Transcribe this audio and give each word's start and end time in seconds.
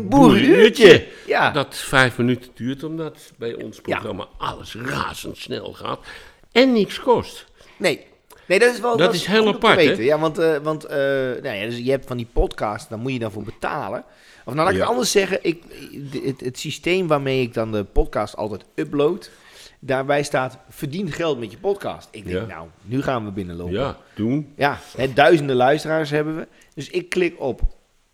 boerenuurtje. 0.04 1.08
Ja. 1.28 1.52
Dat 1.52 1.76
vijf 1.76 2.18
minuten 2.18 2.52
duurt, 2.54 2.84
omdat 2.84 3.34
bij 3.38 3.54
ons 3.54 3.82
programma 3.82 4.28
alles 4.38 4.76
razendsnel 4.76 5.74
gaat 5.74 6.00
en 6.52 6.74
niks 6.74 7.00
kost. 7.00 7.46
Nee. 7.78 8.06
Nee, 8.48 8.60
dat 8.60 8.74
is 8.74 8.80
wel 8.80 8.98
Dat 8.98 9.14
is 9.14 9.26
heel 9.26 9.48
apart, 9.48 9.80
hè? 9.80 9.86
weten. 9.88 10.04
Ja, 10.04 10.20
want, 10.20 10.38
eh, 10.38 10.58
want 10.58 10.84
eh, 10.86 10.98
nou 10.98 11.50
ja, 11.50 11.66
dus 11.66 11.78
je 11.78 11.90
hebt 11.92 12.06
van 12.08 12.18
die 12.18 12.28
podcast, 12.34 12.90
daar 12.90 13.00
moet 13.00 13.14
je 13.14 13.20
dan 13.20 13.32
voor 13.32 13.44
betalen. 13.44 14.04
Of 14.46 14.54
nou, 14.54 14.58
laat 14.58 14.70
ik 14.70 14.74
Ja. 14.76 14.80
het 14.80 14.90
anders 14.90 15.12
zeggen. 15.12 15.40
Ik, 15.42 15.64
het, 16.26 16.40
het 16.42 16.60
systeem 16.60 17.08
waarmee 17.08 17.42
ik 17.42 17.54
dan 17.54 17.72
de 17.72 17.84
podcast 17.84 18.36
altijd 18.36 18.66
upload, 18.76 19.30
daarbij 19.80 20.24
staat 20.24 20.58
verdien 20.70 21.12
geld 21.12 21.40
met 21.40 21.52
je 21.52 21.58
podcast. 21.58 22.08
Ik 22.12 22.26
denk, 22.28 22.40
Ja. 22.40 22.46
nou, 22.56 22.68
nu 22.82 23.02
gaan 23.02 23.26
we 23.26 23.32
binnenlopen. 23.32 23.74
Ja, 23.74 23.98
doen. 24.16 24.54
Ja, 24.56 24.80
hè, 24.98 25.14
duizenden 25.14 25.56
luisteraars 25.56 26.10
hebben 26.10 26.36
we. 26.36 26.48
Dus 26.74 26.90
ik 26.90 27.10
klik 27.10 27.36
op 27.42 27.62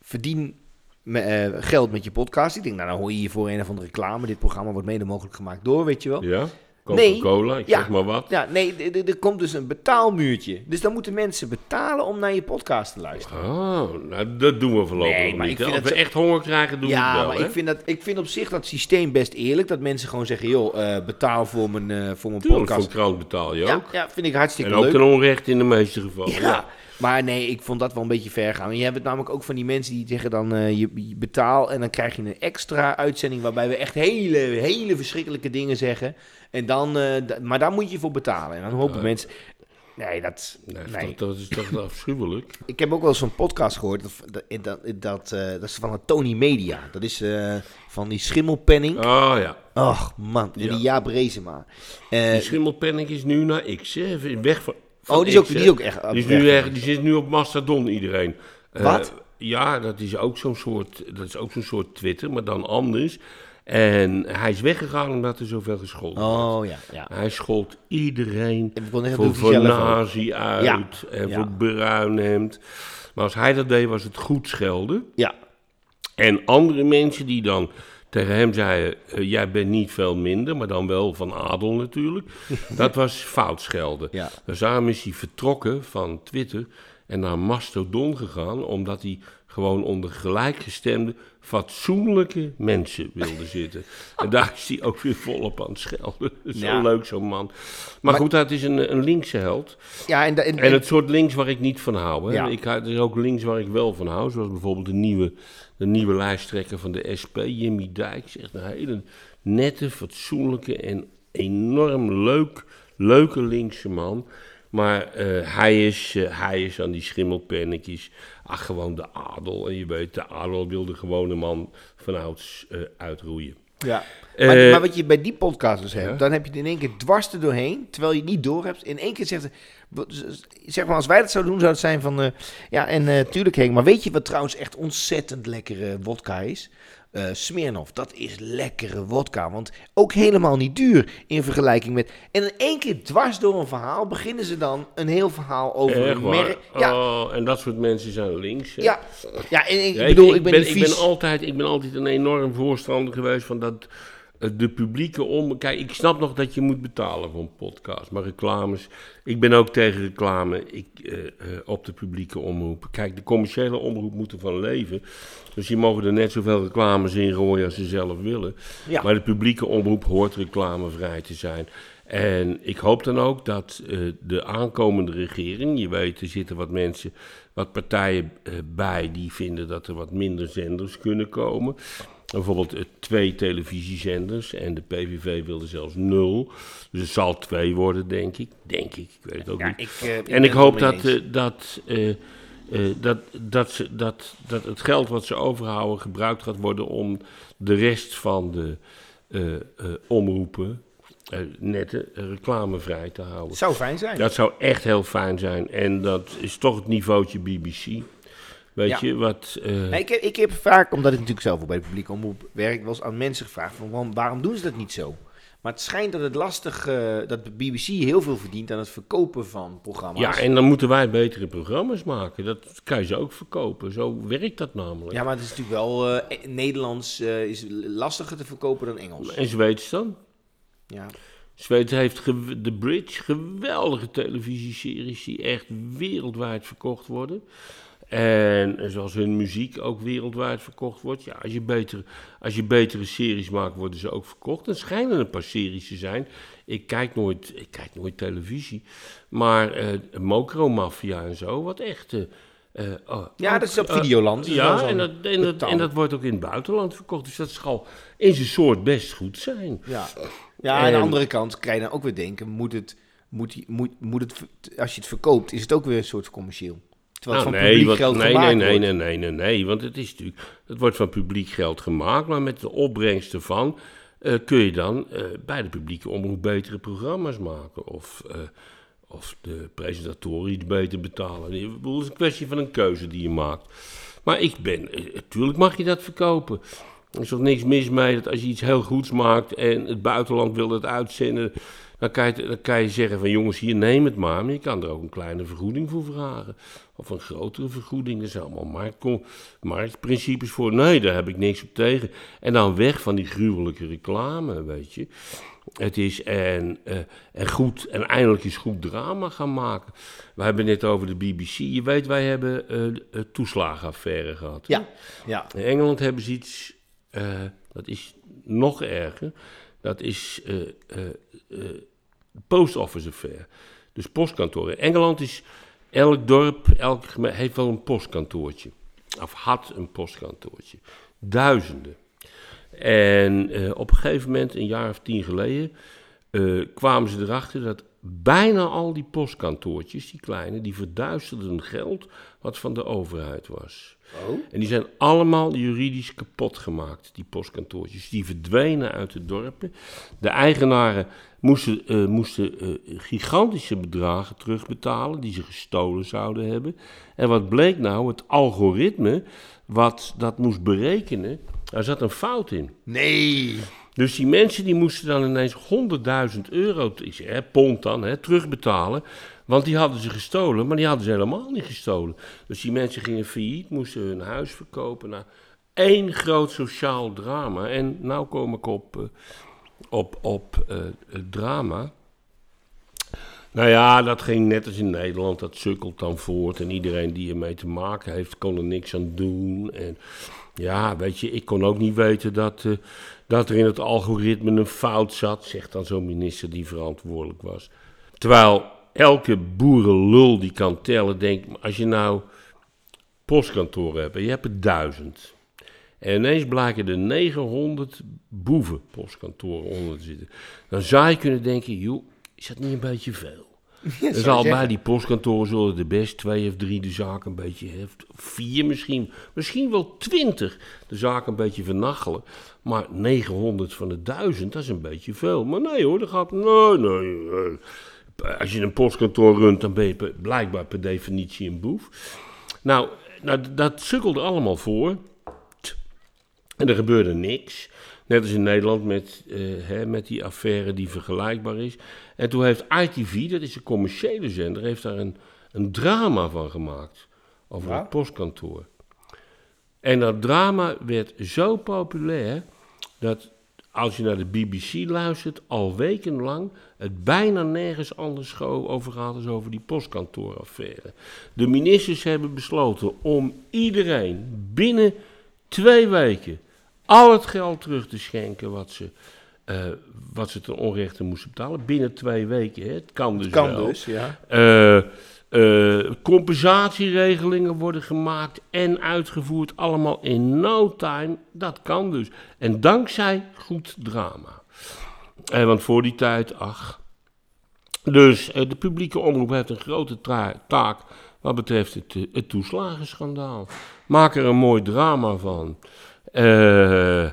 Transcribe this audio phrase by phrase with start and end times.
[0.02, 0.56] verdien
[1.04, 2.56] me- eh, geld met je podcast.
[2.56, 4.28] Ik denk, nou, dan hoor je hier voor een of andere reclame.
[4.28, 6.24] Dit programma wordt mede mogelijk gemaakt door, weet je wel.
[6.24, 6.46] Ja,
[6.86, 7.12] Nee.
[7.20, 7.78] Coca-Cola, ik Ja.
[7.80, 8.26] zeg maar wat.
[8.30, 8.76] Ja, nee,
[9.06, 10.62] er komt dus een betaalmuurtje.
[10.66, 13.44] Dus dan moeten mensen betalen om naar je podcast te luisteren.
[13.44, 15.60] Oh, nou, dat doen we voorlopig Nee, maar niet.
[15.60, 17.28] ik vind Als we echt honger krijgen, doen we ja, het wel.
[17.28, 17.44] maar hè?
[17.46, 19.68] ik vind, dat, ik vind op zich dat systeem best eerlijk.
[19.68, 22.86] Dat mensen gewoon zeggen, joh, eh, betaal voor mijn, eh, voor mijn Tuurlijk, voor podcast.
[22.86, 23.84] een krant betaal je Ja, ook.
[23.92, 24.92] ja, vind ik hartstikke En ook leuk.
[24.92, 26.32] ten onrechte in de meeste gevallen.
[26.42, 26.66] Ja,
[27.04, 28.78] maar nee, ik vond dat wel een beetje ver gaan.
[28.78, 31.72] Je hebt het namelijk ook van die mensen die zeggen dan eh, je, je betaal
[31.72, 36.16] en dan krijg je een extra uitzending waarbij we echt hele, hele verschrikkelijke dingen zeggen.
[36.52, 38.58] En dan, eh, maar daar moet je voor betalen.
[38.58, 39.04] En dan hopen Nee.
[39.04, 39.30] mensen.
[39.96, 40.58] Nee, dat.
[40.66, 41.08] Nee, nee.
[41.08, 42.58] Dat, dat is toch afschuwelijk.
[42.66, 44.02] Ik heb ook wel eens zo'n podcast gehoord.
[44.02, 46.80] Dat, dat, dat, dat, eh, dat is van het Tony Media.
[46.92, 47.24] Dat is
[47.88, 48.98] van die schimmelpenning.
[48.98, 49.58] Oh ja.
[49.74, 50.72] Och man, en Ja.
[50.74, 51.66] die Jaap Rezema.
[52.10, 54.18] Die schimmelpenning is nu naar X, hè?
[54.42, 54.74] Weg van
[55.08, 56.02] oh, die is, ook, die is ook echt.
[56.02, 58.36] Die, is nu erg, die zit nu op Mastodon, iedereen.
[58.72, 59.14] Eh, Wat?
[59.38, 63.18] ja, dat is ook zo'n soort, dat is ook zo'n soort Twitter, maar dan anders.
[63.64, 66.38] En hij is weggegaan omdat er zoveel gescholden werd.
[66.38, 67.08] Oh ja, ja.
[67.14, 71.36] Hij schold iedereen voor, voor nazi uit Ja, en ja.
[71.36, 72.60] voor bruinhemd.
[73.14, 75.06] Maar als hij dat deed, was het goed schelden.
[75.16, 75.34] Ja,
[76.16, 77.72] En andere mensen die dan
[78.14, 82.30] tegen hem zeiden: eh, Jij bent niet veel minder, maar dan wel van adel natuurlijk.
[82.76, 84.10] dat was fout schelden.
[84.12, 84.30] Ja.
[84.46, 86.68] Dus daarom is hij vertrokken van Twitter
[87.06, 93.84] en naar Mastodon gegaan, omdat hij gewoon onder gelijkgestemde, fatsoenlijke mensen wilde zitten.
[94.18, 96.32] en daar is hij ook weer volop aan het schelden.
[96.46, 96.82] Zo Ja.
[96.82, 97.46] leuk, zo'n man.
[97.46, 97.56] Maar,
[98.02, 99.78] Maar- goed, dat is een, een linkse held.
[100.08, 102.28] ja en, en, En het soort links waar ik niet van hou.
[102.28, 102.34] Hè.
[102.34, 102.48] Ja.
[102.48, 104.32] Ik, er is ook links waar ik wel van hou.
[104.32, 105.34] Zoals bijvoorbeeld de nieuwe,
[105.78, 108.38] de nieuwe lijsttrekker van de SP, Jimmy Dijks.
[108.38, 109.04] Echt een hele
[109.42, 112.66] nette, fatsoenlijke en enorm leuk,
[112.98, 114.28] leuke linkse man.
[114.70, 118.12] Maar eh, hij, is, eh, hij is aan die schimmelpennetjes.
[118.46, 119.68] Ach, gewoon de adel.
[119.68, 123.56] En je weet, de adel wil de gewone man vanouds eh uitroeien.
[123.78, 124.04] Ja.
[124.36, 126.16] Eh, Maar, maar wat je bij die podcast dus hebt, ja.
[126.16, 128.66] dan heb je het in één keer dwars er doorheen, terwijl je het niet door
[128.66, 128.84] hebt.
[128.84, 129.50] In één keer zegt ze,
[130.66, 132.32] zeg maar als wij dat zouden doen, zou het zijn van, eh,
[132.70, 136.70] ja en eh tuurlijk Henk, maar weet je wat trouwens echt ontzettend lekkere wodka is?
[137.14, 142.12] Eh Smirnoff, dat is lekkere wodka, want ook helemaal niet duur in vergelijking met...
[142.32, 146.08] En in één keer dwars door een verhaal beginnen ze dan een heel verhaal over
[146.08, 146.58] Echt een merk.
[146.78, 148.76] Ja, Oh, en dat soort mensen zijn links.
[148.76, 148.82] hè.
[148.84, 149.00] ja,
[149.50, 150.98] ja, en ik Ja, bedoel, ik, ben, ik, ben vies.
[151.00, 153.88] altijd, ik ben altijd een enorm voorstander geweest van dat
[154.54, 155.58] de publieke om.
[155.58, 158.88] Kijk, ik snap nog dat je moet betalen voor een podcast, maar reclames.
[159.24, 161.30] Ik ben ook tegen reclame ik, eh, eh,
[161.66, 162.88] op de publieke omroep.
[162.92, 165.02] Kijk, de commerciële omroep moet ervan leven.
[165.56, 168.56] Dus die mogen er net zoveel reclames in gooien als ze zelf willen.
[168.90, 169.02] Ja.
[169.02, 171.68] Maar de publieke omroep hoort reclamevrij te zijn.
[172.04, 176.70] En ik hoop dan ook dat eh, de aankomende regering, je weet, er zitten wat
[176.70, 177.14] mensen,
[177.54, 181.76] wat partijen eh, bij die vinden dat er wat minder zenders kunnen komen.
[182.34, 186.52] Bijvoorbeeld eh, twee televisiezenders en de PVV wilde zelfs nul.
[186.92, 188.50] Dus het zal twee worden, denk ik.
[188.64, 189.80] Denk ik, ik weet het ook Ja, niet.
[189.80, 191.82] ik, eh, ik En ik hoop dat, eh, dat,
[193.00, 197.20] dat, dat, ze, dat, dat het geld wat ze overhouden gebruikt gaat worden om
[197.58, 198.78] de rest van de
[200.08, 200.84] omroepen,
[201.60, 203.58] nette, reclamevrij te houden.
[203.58, 204.18] Zou fijn zijn.
[204.18, 205.70] Dat zou echt heel fijn zijn.
[205.70, 208.04] En dat is toch het niveautje BBC.
[208.74, 208.98] Weet Ja.
[209.02, 209.58] je, wat...
[209.64, 212.12] eh, Nee, ik, heb, ik heb vaak, omdat ik natuurlijk zelf ook bij de publieke
[212.12, 215.16] omroep werk, wel eens aan mensen gevraagd van waarom, waarom doen ze dat niet zo?
[215.62, 218.90] Maar het schijnt dat het lastig, eh, dat de BBC heel veel verdient aan het
[218.90, 220.20] verkopen van programma's.
[220.20, 222.46] Ja, en dan moeten wij betere programma's maken.
[222.46, 223.92] Dat kan je ze ook verkopen.
[223.92, 225.12] Zo werkt dat namelijk.
[225.12, 229.34] Ja, maar het is natuurlijk wel, eh, e- Nederlands is lastiger te verkopen dan Engels.
[229.34, 230.16] En Zweeds dan?
[230.88, 231.06] Ja.
[231.54, 232.24] Zweden heeft
[232.64, 235.66] The Bridge, geweldige televisieseries die echt
[235.98, 237.44] wereldwijd verkocht worden.
[238.14, 241.24] En zoals hun muziek ook wereldwijd verkocht wordt.
[241.24, 242.04] Ja, als je, betere,
[242.40, 244.68] als je betere series maakt, worden ze ook verkocht.
[244.68, 246.28] Er schijnen een paar series te zijn.
[246.66, 248.84] Ik kijk nooit, ik kijk nooit televisie.
[249.30, 249.88] Maar eh
[250.20, 252.14] Mokro Mafia en zo, wat echt...
[252.14, 252.22] eh,
[252.72, 254.48] eh, oh, Ja, ook, dat is op eh, Videoland.
[254.48, 257.26] Wel ja, en dat, en, dat, en dat wordt ook in het buitenland verkocht.
[257.26, 259.82] Dus dat zal in zijn soort best goed zijn.
[259.86, 260.08] Ja,
[260.62, 262.96] ja aan de En- andere kant kan je dan ook weer denken, moet het,
[263.30, 264.34] moet, die- moet, moet het,
[264.80, 266.82] als je het verkoopt, is het ook weer een soort commercieel.
[267.24, 268.98] Terwijl het Nou, van publiek want- geld nee, gemaakt nee, nee, wordt.
[268.98, 272.42] nee, nee, nee, nee, want het is natuurlijk, het wordt van publiek geld gemaakt, maar
[272.42, 273.78] met de opbrengst ervan
[274.20, 278.38] eh, kun je dan eh, bij de publieke omroep betere programma's maken of, eh,
[279.08, 281.54] of de presentatoren iets beter betalen.
[281.54, 283.66] Ik bedoel, Het is een kwestie van een keuze die je maakt.
[284.24, 286.62] Maar ik ben, natuurlijk mag je dat verkopen.
[287.12, 290.02] Er is toch niks mis mee dat als je iets heel goeds maakt en het
[290.02, 291.54] buitenland wil het uitzenden,
[292.00, 294.44] dan kan, je, dan kan je zeggen van jongens, hier neem het maar.
[294.46, 296.56] Maar je kan er ook een kleine vergoeding voor vragen.
[296.96, 298.22] Of een grotere vergoeding.
[298.22, 298.92] Er zijn allemaal
[299.62, 300.74] marktprincipes voor.
[300.74, 302.12] Nee, daar heb ik niks op tegen.
[302.40, 305.08] En dan weg van die gruwelijke reclame, weet je.
[305.74, 306.98] Het is en, eh,
[307.32, 309.94] en goed, en eindelijk eens goed drama gaan maken.
[310.36, 311.58] We hebben het net over de BBC.
[311.58, 314.68] Je weet, wij hebben een toeslagenaffaire gehad.
[314.68, 314.88] Ja,
[315.26, 315.46] ja.
[315.56, 316.74] In Engeland hebben ze iets,
[317.72, 319.32] dat is nog erger.
[319.82, 321.70] Dat is eh,
[322.48, 323.48] post office affair.
[323.94, 324.78] Dus postkantoren.
[324.78, 325.44] Engeland is,
[325.94, 328.72] elk dorp, elk heeft wel een postkantoortje.
[329.22, 330.78] Of had een postkantoortje.
[331.20, 331.96] Duizenden.
[332.80, 335.72] En eh, op een gegeven moment, een jaar of tien geleden,
[336.30, 342.08] eh, kwamen ze erachter dat bijna al die postkantoortjes, die kleine, die verduisterden geld
[342.42, 343.96] wat van de overheid was.
[344.28, 344.40] Oh.
[344.52, 348.10] En die zijn allemaal juridisch kapot gemaakt, die postkantoortjes.
[348.10, 349.74] Die verdwenen uit de dorpen.
[350.20, 351.08] De eigenaren
[351.40, 356.76] moesten, eh, moesten eh, gigantische bedragen terugbetalen die ze gestolen zouden hebben.
[357.16, 358.08] En wat bleek nou?
[358.08, 359.24] Het algoritme
[359.66, 362.70] wat dat moest berekenen, daar zat een fout in.
[362.84, 363.60] Nee.
[363.94, 365.56] Dus die mensen die moesten dan ineens
[366.36, 369.04] 100.000 euro, hè, pond dan, hè, terugbetalen.
[369.46, 372.16] Want die hadden ze gestolen, maar die hadden ze helemaal niet gestolen.
[372.48, 375.10] Dus die mensen gingen failliet, moesten hun huis verkopen.
[375.10, 375.24] Nou,
[375.74, 377.68] één groot sociaal drama.
[377.68, 379.04] En nou kom ik op, eh,
[379.90, 380.78] op, op eh,
[381.10, 381.92] het drama.
[383.52, 386.60] Nou ja, dat ging net als in Nederland, dat sukkelt dan voort.
[386.60, 389.72] En iedereen die ermee te maken heeft, kon er niks aan doen.
[389.72, 389.98] En
[390.54, 392.72] ja, weet je, ik kon ook niet weten dat, eh,
[393.34, 397.70] dat er in het algoritme een fout zat, zegt dan zo'n minister die verantwoordelijk was.
[398.14, 402.22] Terwijl elke boerenlul die kan tellen, denkt, als je nou
[403.26, 405.34] postkantoren hebt en je hebt er duizend.
[406.00, 410.30] En ineens blijken er 900 boeven postkantoren onder te zitten.
[410.70, 412.04] Dan zou je kunnen denken, joh,
[412.36, 413.53] is dat niet een beetje veel?
[414.02, 417.70] Er zal bij die postkantoren zullen er best twee of drie de zaak een beetje
[417.70, 418.06] heft.
[418.16, 422.24] Vier misschien, misschien wel twintig de zaak een beetje vernachelen.
[422.62, 425.46] Maar 900 van de duizend, dat is een beetje veel.
[425.46, 426.32] Maar nee hoor, dat gaat.
[426.32, 427.16] Nee, nee.
[427.16, 427.58] nee.
[428.40, 431.90] Als je een postkantoor runt, dan ben je blijkbaar per definitie een boef.
[432.62, 432.90] Nou,
[433.22, 434.98] nou dat sukkelde allemaal voor.
[436.58, 437.70] En er gebeurde niks.
[438.06, 441.76] Net als in Nederland met, eh, hè, met die affaire die vergelijkbaar is.
[442.16, 445.16] En toen heeft ITV, dat is een commerciële zender, heeft daar een,
[445.52, 447.08] een drama van gemaakt.
[447.48, 447.80] Over Ja.
[447.80, 448.66] het postkantoor.
[449.80, 452.44] En dat drama werd zo populair
[453.00, 453.32] dat
[453.72, 459.30] als je naar de BBC luistert, al wekenlang het bijna nergens anders over gaat dan
[459.30, 460.94] over die postkantooraffaire.
[461.34, 464.94] De ministers hebben besloten om iedereen binnen
[465.48, 466.40] twee weken
[466.86, 468.90] al het geld terug te schenken wat ze,
[469.44, 469.66] eh,
[470.14, 471.66] wat ze ten onrechte moesten betalen.
[471.66, 472.74] Binnen twee weken, hè.
[472.74, 473.66] het kan dus Kan wel.
[473.66, 474.20] dus, ja.
[474.28, 474.78] Eh,
[475.34, 481.18] eh, compensatieregelingen worden gemaakt en uitgevoerd, allemaal in no time.
[481.32, 482.08] Dat kan dus.
[482.38, 484.42] En dankzij goed drama.
[485.32, 486.82] Eh, want voor die tijd, ach.
[487.84, 490.02] Dus eh, de publieke omroep heeft een grote
[490.48, 490.78] taak
[491.22, 493.48] wat betreft het, het toeslagenschandaal.
[493.86, 495.58] Maak er een mooi drama van.
[496.12, 497.04] Eh,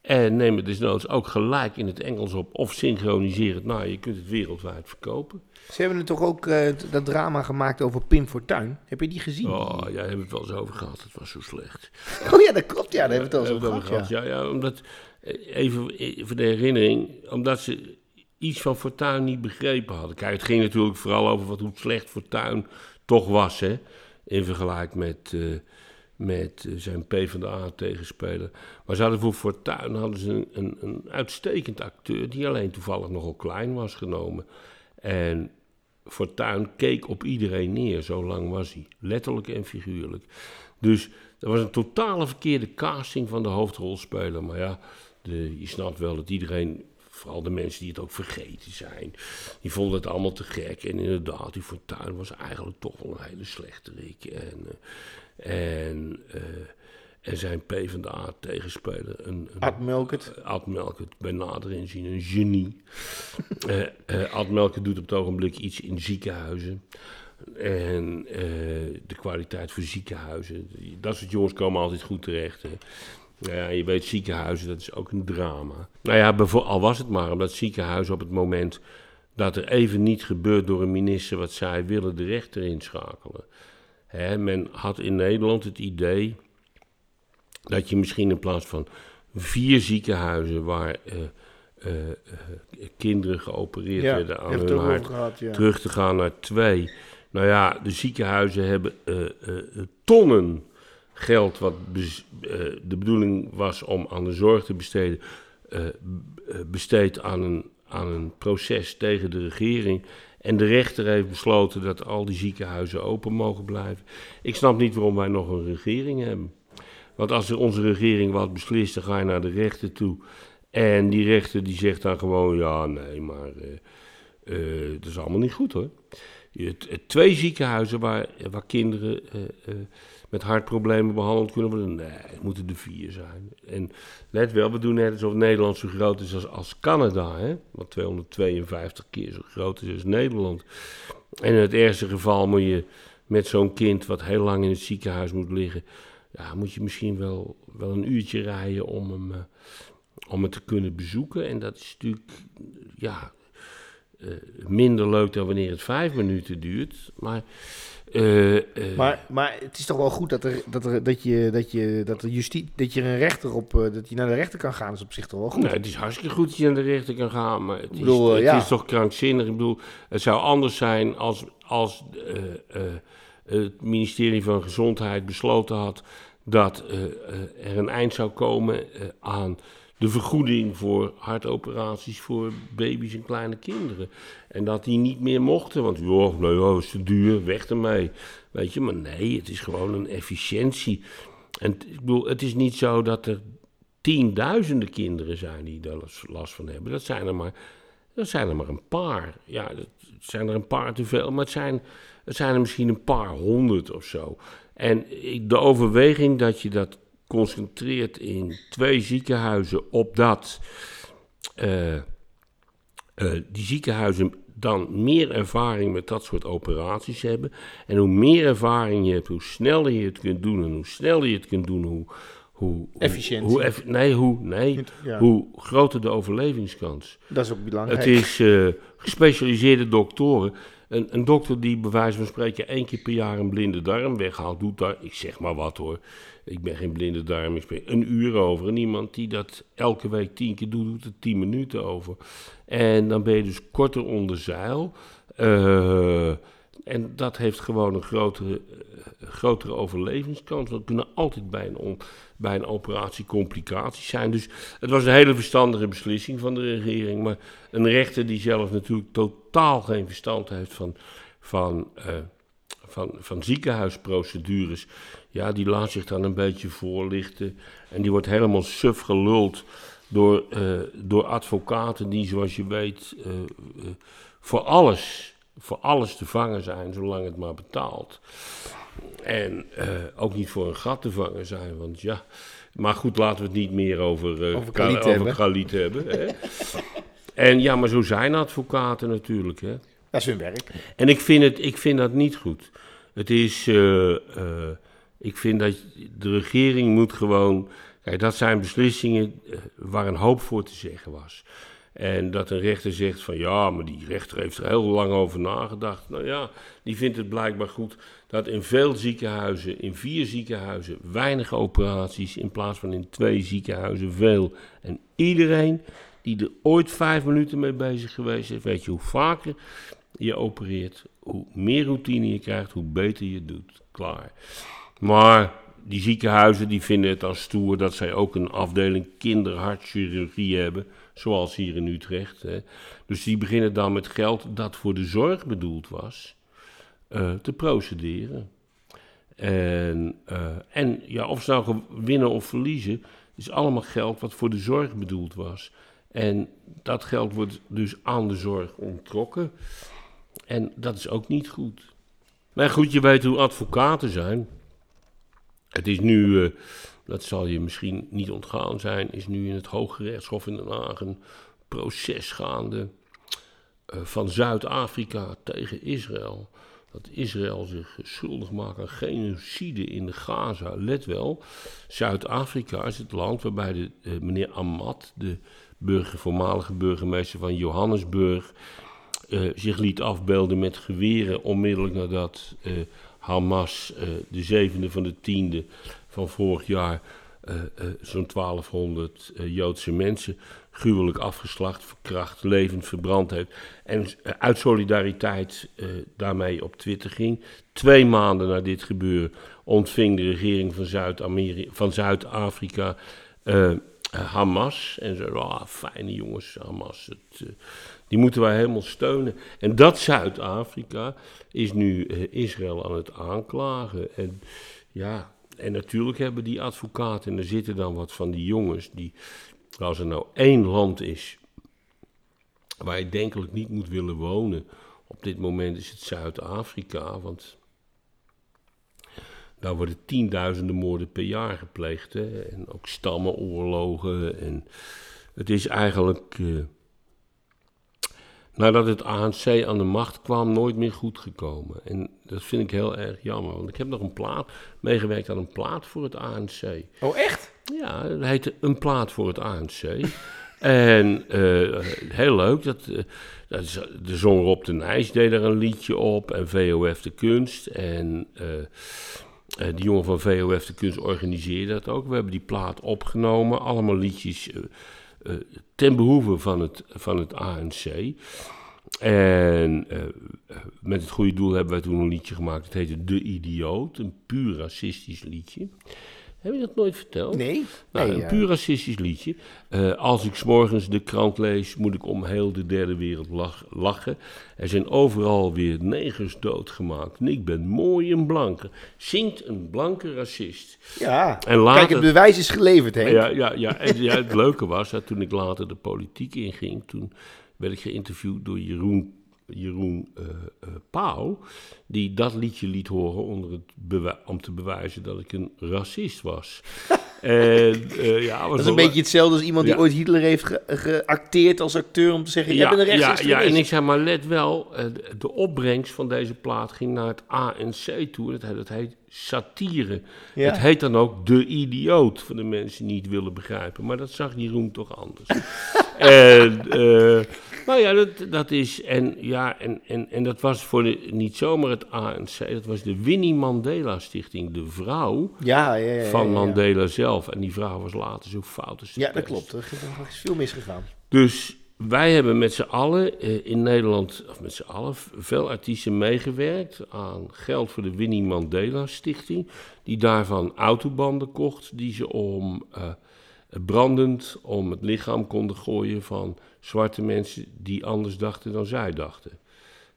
[0.00, 3.64] En neem het desnoods ook gelijk in het Engels op of synchroniseer het.
[3.64, 5.42] Nou, je kunt het wereldwijd verkopen.
[5.70, 8.78] Ze hebben er toch ook eh, dat drama gemaakt over Pim Fortuyn.
[8.84, 9.50] Heb je die gezien?
[9.50, 11.02] Oh, ja, daar hebben we het wel eens over gehad.
[11.02, 11.90] Het was zo slecht.
[12.32, 12.92] Oh ja, dat klopt.
[12.92, 14.08] Ja, daar hebben we het al Hebben over gehad.
[14.08, 14.22] Ja.
[14.22, 14.80] Ja, ja, omdat,
[15.20, 15.92] eh, even
[16.26, 17.96] voor de herinnering, omdat ze
[18.38, 20.16] iets van Fortuyn niet begrepen hadden.
[20.16, 22.66] Kijk, het ging natuurlijk vooral over wat, hoe slecht Fortuyn
[23.04, 23.78] toch was, hè.
[24.24, 25.36] In vergelijking met,
[26.16, 28.50] met eh, zijn PvdA-tegenspeler.
[28.86, 33.08] Maar ze hadden voor Fortuyn hadden ze een, een, een uitstekend acteur, die alleen toevallig
[33.08, 34.46] nogal klein was genomen.
[34.94, 35.50] En
[36.04, 38.86] Fortuyn keek op iedereen neer, zo lang was hij.
[38.98, 40.24] Letterlijk en figuurlijk.
[40.78, 44.44] Dus dat was een totale verkeerde casting van de hoofdrolspeler.
[44.44, 44.78] Maar ja,
[45.22, 49.12] de, je snapt wel dat iedereen, vooral de mensen die het ook vergeten zijn,
[49.60, 50.84] die vonden het allemaal te gek.
[50.84, 54.24] En inderdaad, die Fortuyn was eigenlijk toch wel een hele slechterik.
[54.24, 54.74] En, eh,
[55.36, 56.40] en, eh,
[57.20, 60.34] en zijn PvdA-tegenspeler, een, een Ad Melkert.
[60.34, 62.82] eh, Ad Melkert, bij nader inzien een genie.
[64.32, 66.82] Ad Melkert doet op het ogenblik iets in ziekenhuizen.
[67.56, 68.26] En
[69.06, 70.70] de kwaliteit voor ziekenhuizen.
[71.00, 72.62] Dat soort jongens komen altijd goed terecht.
[72.62, 72.68] Hè.
[73.38, 75.88] Nou ja, je weet, ziekenhuizen, dat is ook een drama.
[76.02, 78.80] Nou ja, al was het maar omdat ziekenhuizen op het moment
[79.34, 83.44] dat er even niet gebeurt door een minister wat zij willen, de rechter inschakelen.
[84.38, 86.36] Men had in Nederland het idee
[87.62, 88.86] dat je misschien in plaats van
[89.34, 91.14] vier ziekenhuizen waar eh,
[91.78, 95.52] eh, eh, kinderen geopereerd Ja, werden aan hun hart, over gehad, ja.
[95.52, 96.90] terug te gaan naar twee.
[97.30, 98.92] Nou ja, de ziekenhuizen hebben
[100.04, 100.64] tonnen
[101.12, 101.74] geld, wat
[102.82, 105.20] de bedoeling was om aan de zorg te besteden,
[106.66, 110.02] besteed aan een, aan een proces tegen de regering.
[110.44, 114.06] En de rechter heeft besloten dat al die ziekenhuizen open mogen blijven.
[114.42, 116.52] Ik snap niet waarom wij nog een regering hebben.
[117.14, 120.16] Want als er onze regering wat beslist, dan ga je naar de rechter toe.
[120.70, 123.72] En die rechter die zegt dan gewoon, ja, nee, maar eh,
[124.44, 125.90] eh, dat is allemaal niet goed hoor.
[126.52, 126.70] Eh,
[127.06, 129.20] twee ziekenhuizen waar, waar kinderen
[130.34, 131.94] met hartproblemen behandeld kunnen worden.
[131.94, 133.48] Nee, het moeten er vier zijn.
[133.66, 133.90] En
[134.30, 137.38] let wel, we doen net alsof Nederland zo groot is als, Canada.
[137.38, 137.56] Hè?
[137.70, 140.64] Wat 252 keer zo groot is als Nederland.
[141.42, 142.84] En in het ergste geval moet je
[143.26, 145.84] met zo'n kind wat heel lang in het ziekenhuis moet liggen...
[146.30, 149.38] Ja, moet je misschien wel, wel een uurtje rijden om hem, eh,
[150.28, 151.48] om het te kunnen bezoeken.
[151.48, 152.32] En dat is natuurlijk,
[152.94, 153.32] ja,
[154.18, 154.28] eh,
[154.66, 157.12] minder leuk dan wanneer het vijf minuten duurt.
[157.16, 157.42] Maar,
[158.14, 161.50] eh, eh, Maar, maar het is toch wel goed dat, er, dat, er, dat, je,
[161.52, 164.34] dat, je, dat, de justie, dat je een rechter op, eh, dat je naar de
[164.34, 165.62] rechter kan gaan, is op zich toch wel goed.
[165.62, 167.98] Nou, het is hartstikke goed dat je naar de rechter kan gaan, maar het, is,
[167.98, 168.56] bedoel, het ja.
[168.56, 169.46] is toch krankzinnig.
[169.46, 172.04] Ik bedoel, het zou anders zijn als, als
[173.46, 176.02] het ministerie van Gezondheid besloten had
[176.44, 176.84] dat
[177.62, 178.84] er een eind zou komen
[179.20, 179.58] aan
[180.04, 184.10] de vergoeding voor hartoperaties voor baby's en kleine kinderen.
[184.48, 188.10] En dat die niet meer mochten, want joh, joh, is te duur, weg ermee.
[188.50, 191.02] Weet je, maar nee, het is gewoon een efficiëntie.
[191.60, 193.40] En ik bedoel, het is niet zo dat er
[194.00, 196.92] tienduizenden kinderen zijn die daar last- van hebben.
[196.92, 197.54] Dat zijn er maar,
[198.14, 199.36] dat zijn er maar een paar.
[199.44, 199.88] Ja, het
[200.18, 201.82] zijn er een paar te veel, maar het zijn,
[202.24, 204.36] het zijn er misschien een paar honderd of zo.
[204.74, 205.04] En
[205.48, 210.60] de overweging dat je dat concentreert in twee ziekenhuizen, opdat
[211.54, 212.02] eh, eh,
[213.52, 217.52] die ziekenhuizen dan meer ervaring met dat soort operaties hebben.
[217.86, 220.64] En hoe meer ervaring je hebt, hoe sneller je het kunt doen.
[220.64, 222.04] En hoe sneller je het kunt doen, hoe...
[222.52, 223.48] hoe hoe- Efficiëntie.
[223.50, 225.18] Hoe, eff- nee, hoe, nee, Ja.
[225.18, 227.18] hoe groter de overlevingskans.
[227.28, 227.98] Dat is ook belangrijk.
[228.04, 230.54] Het is eh, gespecialiseerde doktoren.
[230.94, 234.60] Een, dokter die bij wijze van spreken één keer per jaar een blinde darm weghaalt,
[234.60, 235.98] doet daar, ik zeg maar wat hoor.
[236.44, 238.68] Ik ben geen blinde darm, ik spreek een uur over.
[238.68, 242.16] En iemand die dat elke week tien keer doet, doet er tien minuten over.
[242.64, 244.92] En dan ben je dus korter onder zeil.
[245.36, 246.28] Eh,
[246.84, 248.60] en dat heeft gewoon een grotere,
[249.26, 250.70] grotere overlevingskans.
[250.70, 251.98] Want kunnen altijd bij een,
[252.36, 254.30] bij een operatie complicaties zijn.
[254.30, 254.48] Dus
[254.80, 257.22] het was een hele verstandige beslissing van de regering.
[257.22, 257.36] Maar
[257.70, 260.96] een rechter die zelf natuurlijk totaal geen verstand heeft van,
[261.40, 262.14] van, eh,
[262.86, 264.86] van, van ziekenhuisprocedures.
[265.30, 267.58] Ja, die laat zich dan een beetje voorlichten.
[267.88, 269.64] En die wordt helemaal suf geluld
[270.08, 273.32] door, eh, door advocaten die, zoals je weet, eh,
[274.40, 278.20] voor alles, voor alles te vangen zijn, zolang het maar betaalt.
[279.22, 282.24] En eh, ook niet voor een gat te vangen zijn, want ja.
[282.72, 284.86] Maar goed, laten we het niet meer over, eh, Over Ka-
[285.32, 286.06] Khalid over hebben.
[286.06, 286.26] Hè?
[287.48, 289.60] en ja, maar zo zijn advocaten natuurlijk.
[289.60, 289.76] Hè?
[290.10, 290.70] Dat is hun werk.
[290.96, 292.70] En ik vind, het, ik vind dat niet goed.
[293.12, 293.66] Het is.
[293.66, 294.10] eh,
[295.18, 295.74] ik vind dat
[296.18, 297.68] de regering moet gewoon
[298.04, 299.40] Kijk, dat zijn beslissingen
[299.74, 301.44] waar een hoop voor te zeggen was.
[301.94, 305.40] En dat een rechter zegt van ja, maar die rechter heeft er heel lang over
[305.40, 306.08] nagedacht.
[306.08, 306.50] Nou ja,
[306.82, 312.50] die vindt het blijkbaar goed dat in veel ziekenhuizen, in vier ziekenhuizen, weinig operaties in
[312.50, 314.52] plaats van in twee ziekenhuizen veel.
[314.80, 315.80] En iedereen
[316.22, 319.54] die er ooit vijf minuten mee bezig geweest is, weet je hoe vaker
[320.18, 323.82] je opereert, hoe meer routine je krijgt, hoe beter je doet.
[323.90, 324.32] Klaar.
[325.00, 325.52] Maar
[325.84, 331.56] die ziekenhuizen die vinden het dan stoer dat zij ook een afdeling kinderhartchirurgie hebben, zoals
[331.56, 332.42] hier in Utrecht.
[332.42, 332.58] Hè.
[333.06, 336.36] Dus die beginnen dan met geld dat voor de zorg bedoeld was,
[337.08, 338.50] uh, te procederen.
[339.36, 344.50] En, uh, en ja, of ze nou winnen of verliezen, is allemaal geld wat voor
[344.50, 345.72] de zorg bedoeld was.
[346.12, 346.48] En
[346.82, 349.52] dat geld wordt dus aan de zorg onttrokken.
[350.46, 351.94] En dat is ook niet goed.
[352.52, 354.48] Maar goed, je weet hoe advocaten zijn.
[355.68, 356.50] Het is nu, uh,
[357.04, 361.00] dat zal je misschien niet ontgaan zijn, is nu in het Hooggerechtshof in Den Haag
[361.00, 361.18] een
[361.68, 362.88] proces gaande
[363.94, 366.50] uh, van Zuid-Afrika tegen Israël.
[366.92, 370.74] Dat Israël zich schuldig maakt aan genocide in de Gaza.
[370.76, 371.42] Let wel,
[371.88, 375.36] Zuid-Afrika is het land waarbij de, uh, meneer Ahmad, de
[375.78, 378.52] burger, voormalige burgemeester van Johannesburg,
[379.28, 382.54] uh, zich liet afbeelden met geweren onmiddellijk nadat
[383.18, 383.92] Hamas
[384.28, 385.64] de zevende van de tiende
[386.14, 387.00] van vorig jaar
[388.00, 390.38] zo'n 1200 Joodse mensen
[390.70, 393.54] gruwelijk afgeslacht, verkracht, levend verbrand heeft.
[393.84, 394.06] En
[394.38, 395.68] uit solidariteit
[396.16, 397.40] daarmee op Twitter ging.
[397.72, 399.32] Twee maanden na dit gebeuren
[399.64, 400.74] ontving de regering
[401.70, 402.96] van Zuid-Afrika
[403.42, 404.98] Zuid Hamas.
[404.98, 407.06] En ze ah, fijne jongens, Hamas.
[407.06, 407.48] Het,
[408.08, 409.36] die moeten wij helemaal steunen.
[409.58, 411.14] En dat Zuid-Afrika
[411.52, 414.16] is nu Israël aan het aanklagen.
[414.16, 414.42] En
[414.92, 419.12] ja, en natuurlijk hebben die advocaten, en er zitten dan wat van die jongens, die,
[419.78, 421.38] als er nou één land is
[422.78, 424.66] waar je denkelijk niet moet willen wonen,
[425.06, 427.58] op dit moment is het Zuid-Afrika, want
[429.64, 432.12] daar worden tienduizenden moorden per jaar gepleegd.
[432.12, 432.42] Hè?
[432.42, 434.38] En ook stammenoorlogen.
[434.40, 434.64] En
[435.34, 436.38] het is eigenlijk.
[436.38, 436.64] Uh,
[438.54, 441.80] nadat het ANC aan de macht kwam, nooit meer goed gekomen.
[441.84, 443.56] En dat vind ik heel erg jammer.
[443.56, 446.62] Want ik heb nog een plaat meegewerkt aan een plaat voor het ANC.
[447.00, 447.52] Oh, echt?
[447.80, 449.82] Ja, dat heette Een plaat voor het ANC.
[450.58, 452.98] en uh, heel leuk, dat, uh,
[453.48, 456.30] dat is, de zong Rob de Nijs deed er een liedje op.
[456.30, 457.66] En VOF de Kunst.
[457.66, 462.06] En uh, die jongen van VOF de Kunst organiseerde dat ook.
[462.08, 463.60] We hebben die plaat opgenomen.
[463.60, 464.50] Allemaal liedjes
[465.74, 468.14] ten behoeve van het, van het ANC.
[469.00, 470.02] En uh,
[470.80, 472.64] met het goede doel hebben wij toen een liedje gemaakt.
[472.64, 475.68] Het heette De Idioot, een puur racistisch liedje.
[476.44, 477.36] Heb je dat nooit verteld?
[477.36, 477.64] Nee.
[477.92, 479.34] Nou, nee, een puur racistisch liedje.
[479.70, 483.64] Uh, als ik s'morgens de krant lees, moet ik om heel de derde wereld lach,
[483.70, 484.16] lachen.
[484.56, 487.18] Er zijn overal weer negers doodgemaakt.
[487.20, 488.70] En ik ben mooi en blanke.
[488.96, 490.78] Zingt een blanke racist.
[490.98, 493.08] Ja, en later, kijk, het bewijs is geleverd, hè?
[493.08, 496.82] Ja, ja, ja, en, ja, het leuke was, dat toen ik later de politiek inging,
[496.86, 497.12] toen
[497.56, 499.14] werd ik geïnterviewd door Jeroen
[499.46, 501.38] Jeroen uh, uh, Pauw,
[501.86, 506.60] die dat liedje liet horen onder het om te bewijzen dat ik een racist was.
[507.20, 510.44] en, uh, ja, was dat is een beetje hetzelfde als iemand die ooit Hitler heeft
[510.44, 513.66] ge geacteerd als acteur om te zeggen, ja, jij bent een ja, ja, en ik
[513.66, 514.72] zeg maar, let wel,
[515.18, 518.38] de opbrengst van deze plaat ging naar het ANC toe.
[518.38, 520.00] Dat, dat heet satire.
[520.34, 520.44] Ja.
[520.44, 523.84] Het heet dan ook De Idioot, voor de mensen die niet willen begrijpen.
[523.84, 525.28] Maar dat zag Jeroen toch anders.
[525.98, 526.60] en,
[527.66, 528.82] nou ja, dat, dat is.
[528.82, 532.82] En, ja, en, en, en dat was voor de, niet zomaar het ANC, dat was
[532.82, 534.54] de Winnie Mandela Stichting.
[534.54, 537.28] De vrouw ja, ja, ja, van Mandela zelf.
[537.28, 539.52] En die vrouw was later zo fout als Ja, dat klopt.
[539.52, 539.68] Er
[540.08, 540.84] is veel misgegaan.
[541.08, 545.98] Dus wij hebben met z'n allen uh, in Nederland, of met z'n allen, veel artiesten
[545.98, 549.48] meegewerkt aan geld voor de Winnie Mandela Stichting.
[549.82, 552.88] Die daarvan autobanden kocht, die ze om uh,
[553.64, 559.30] brandend om het lichaam konden gooien van zwarte mensen die anders dachten dan zij dachten.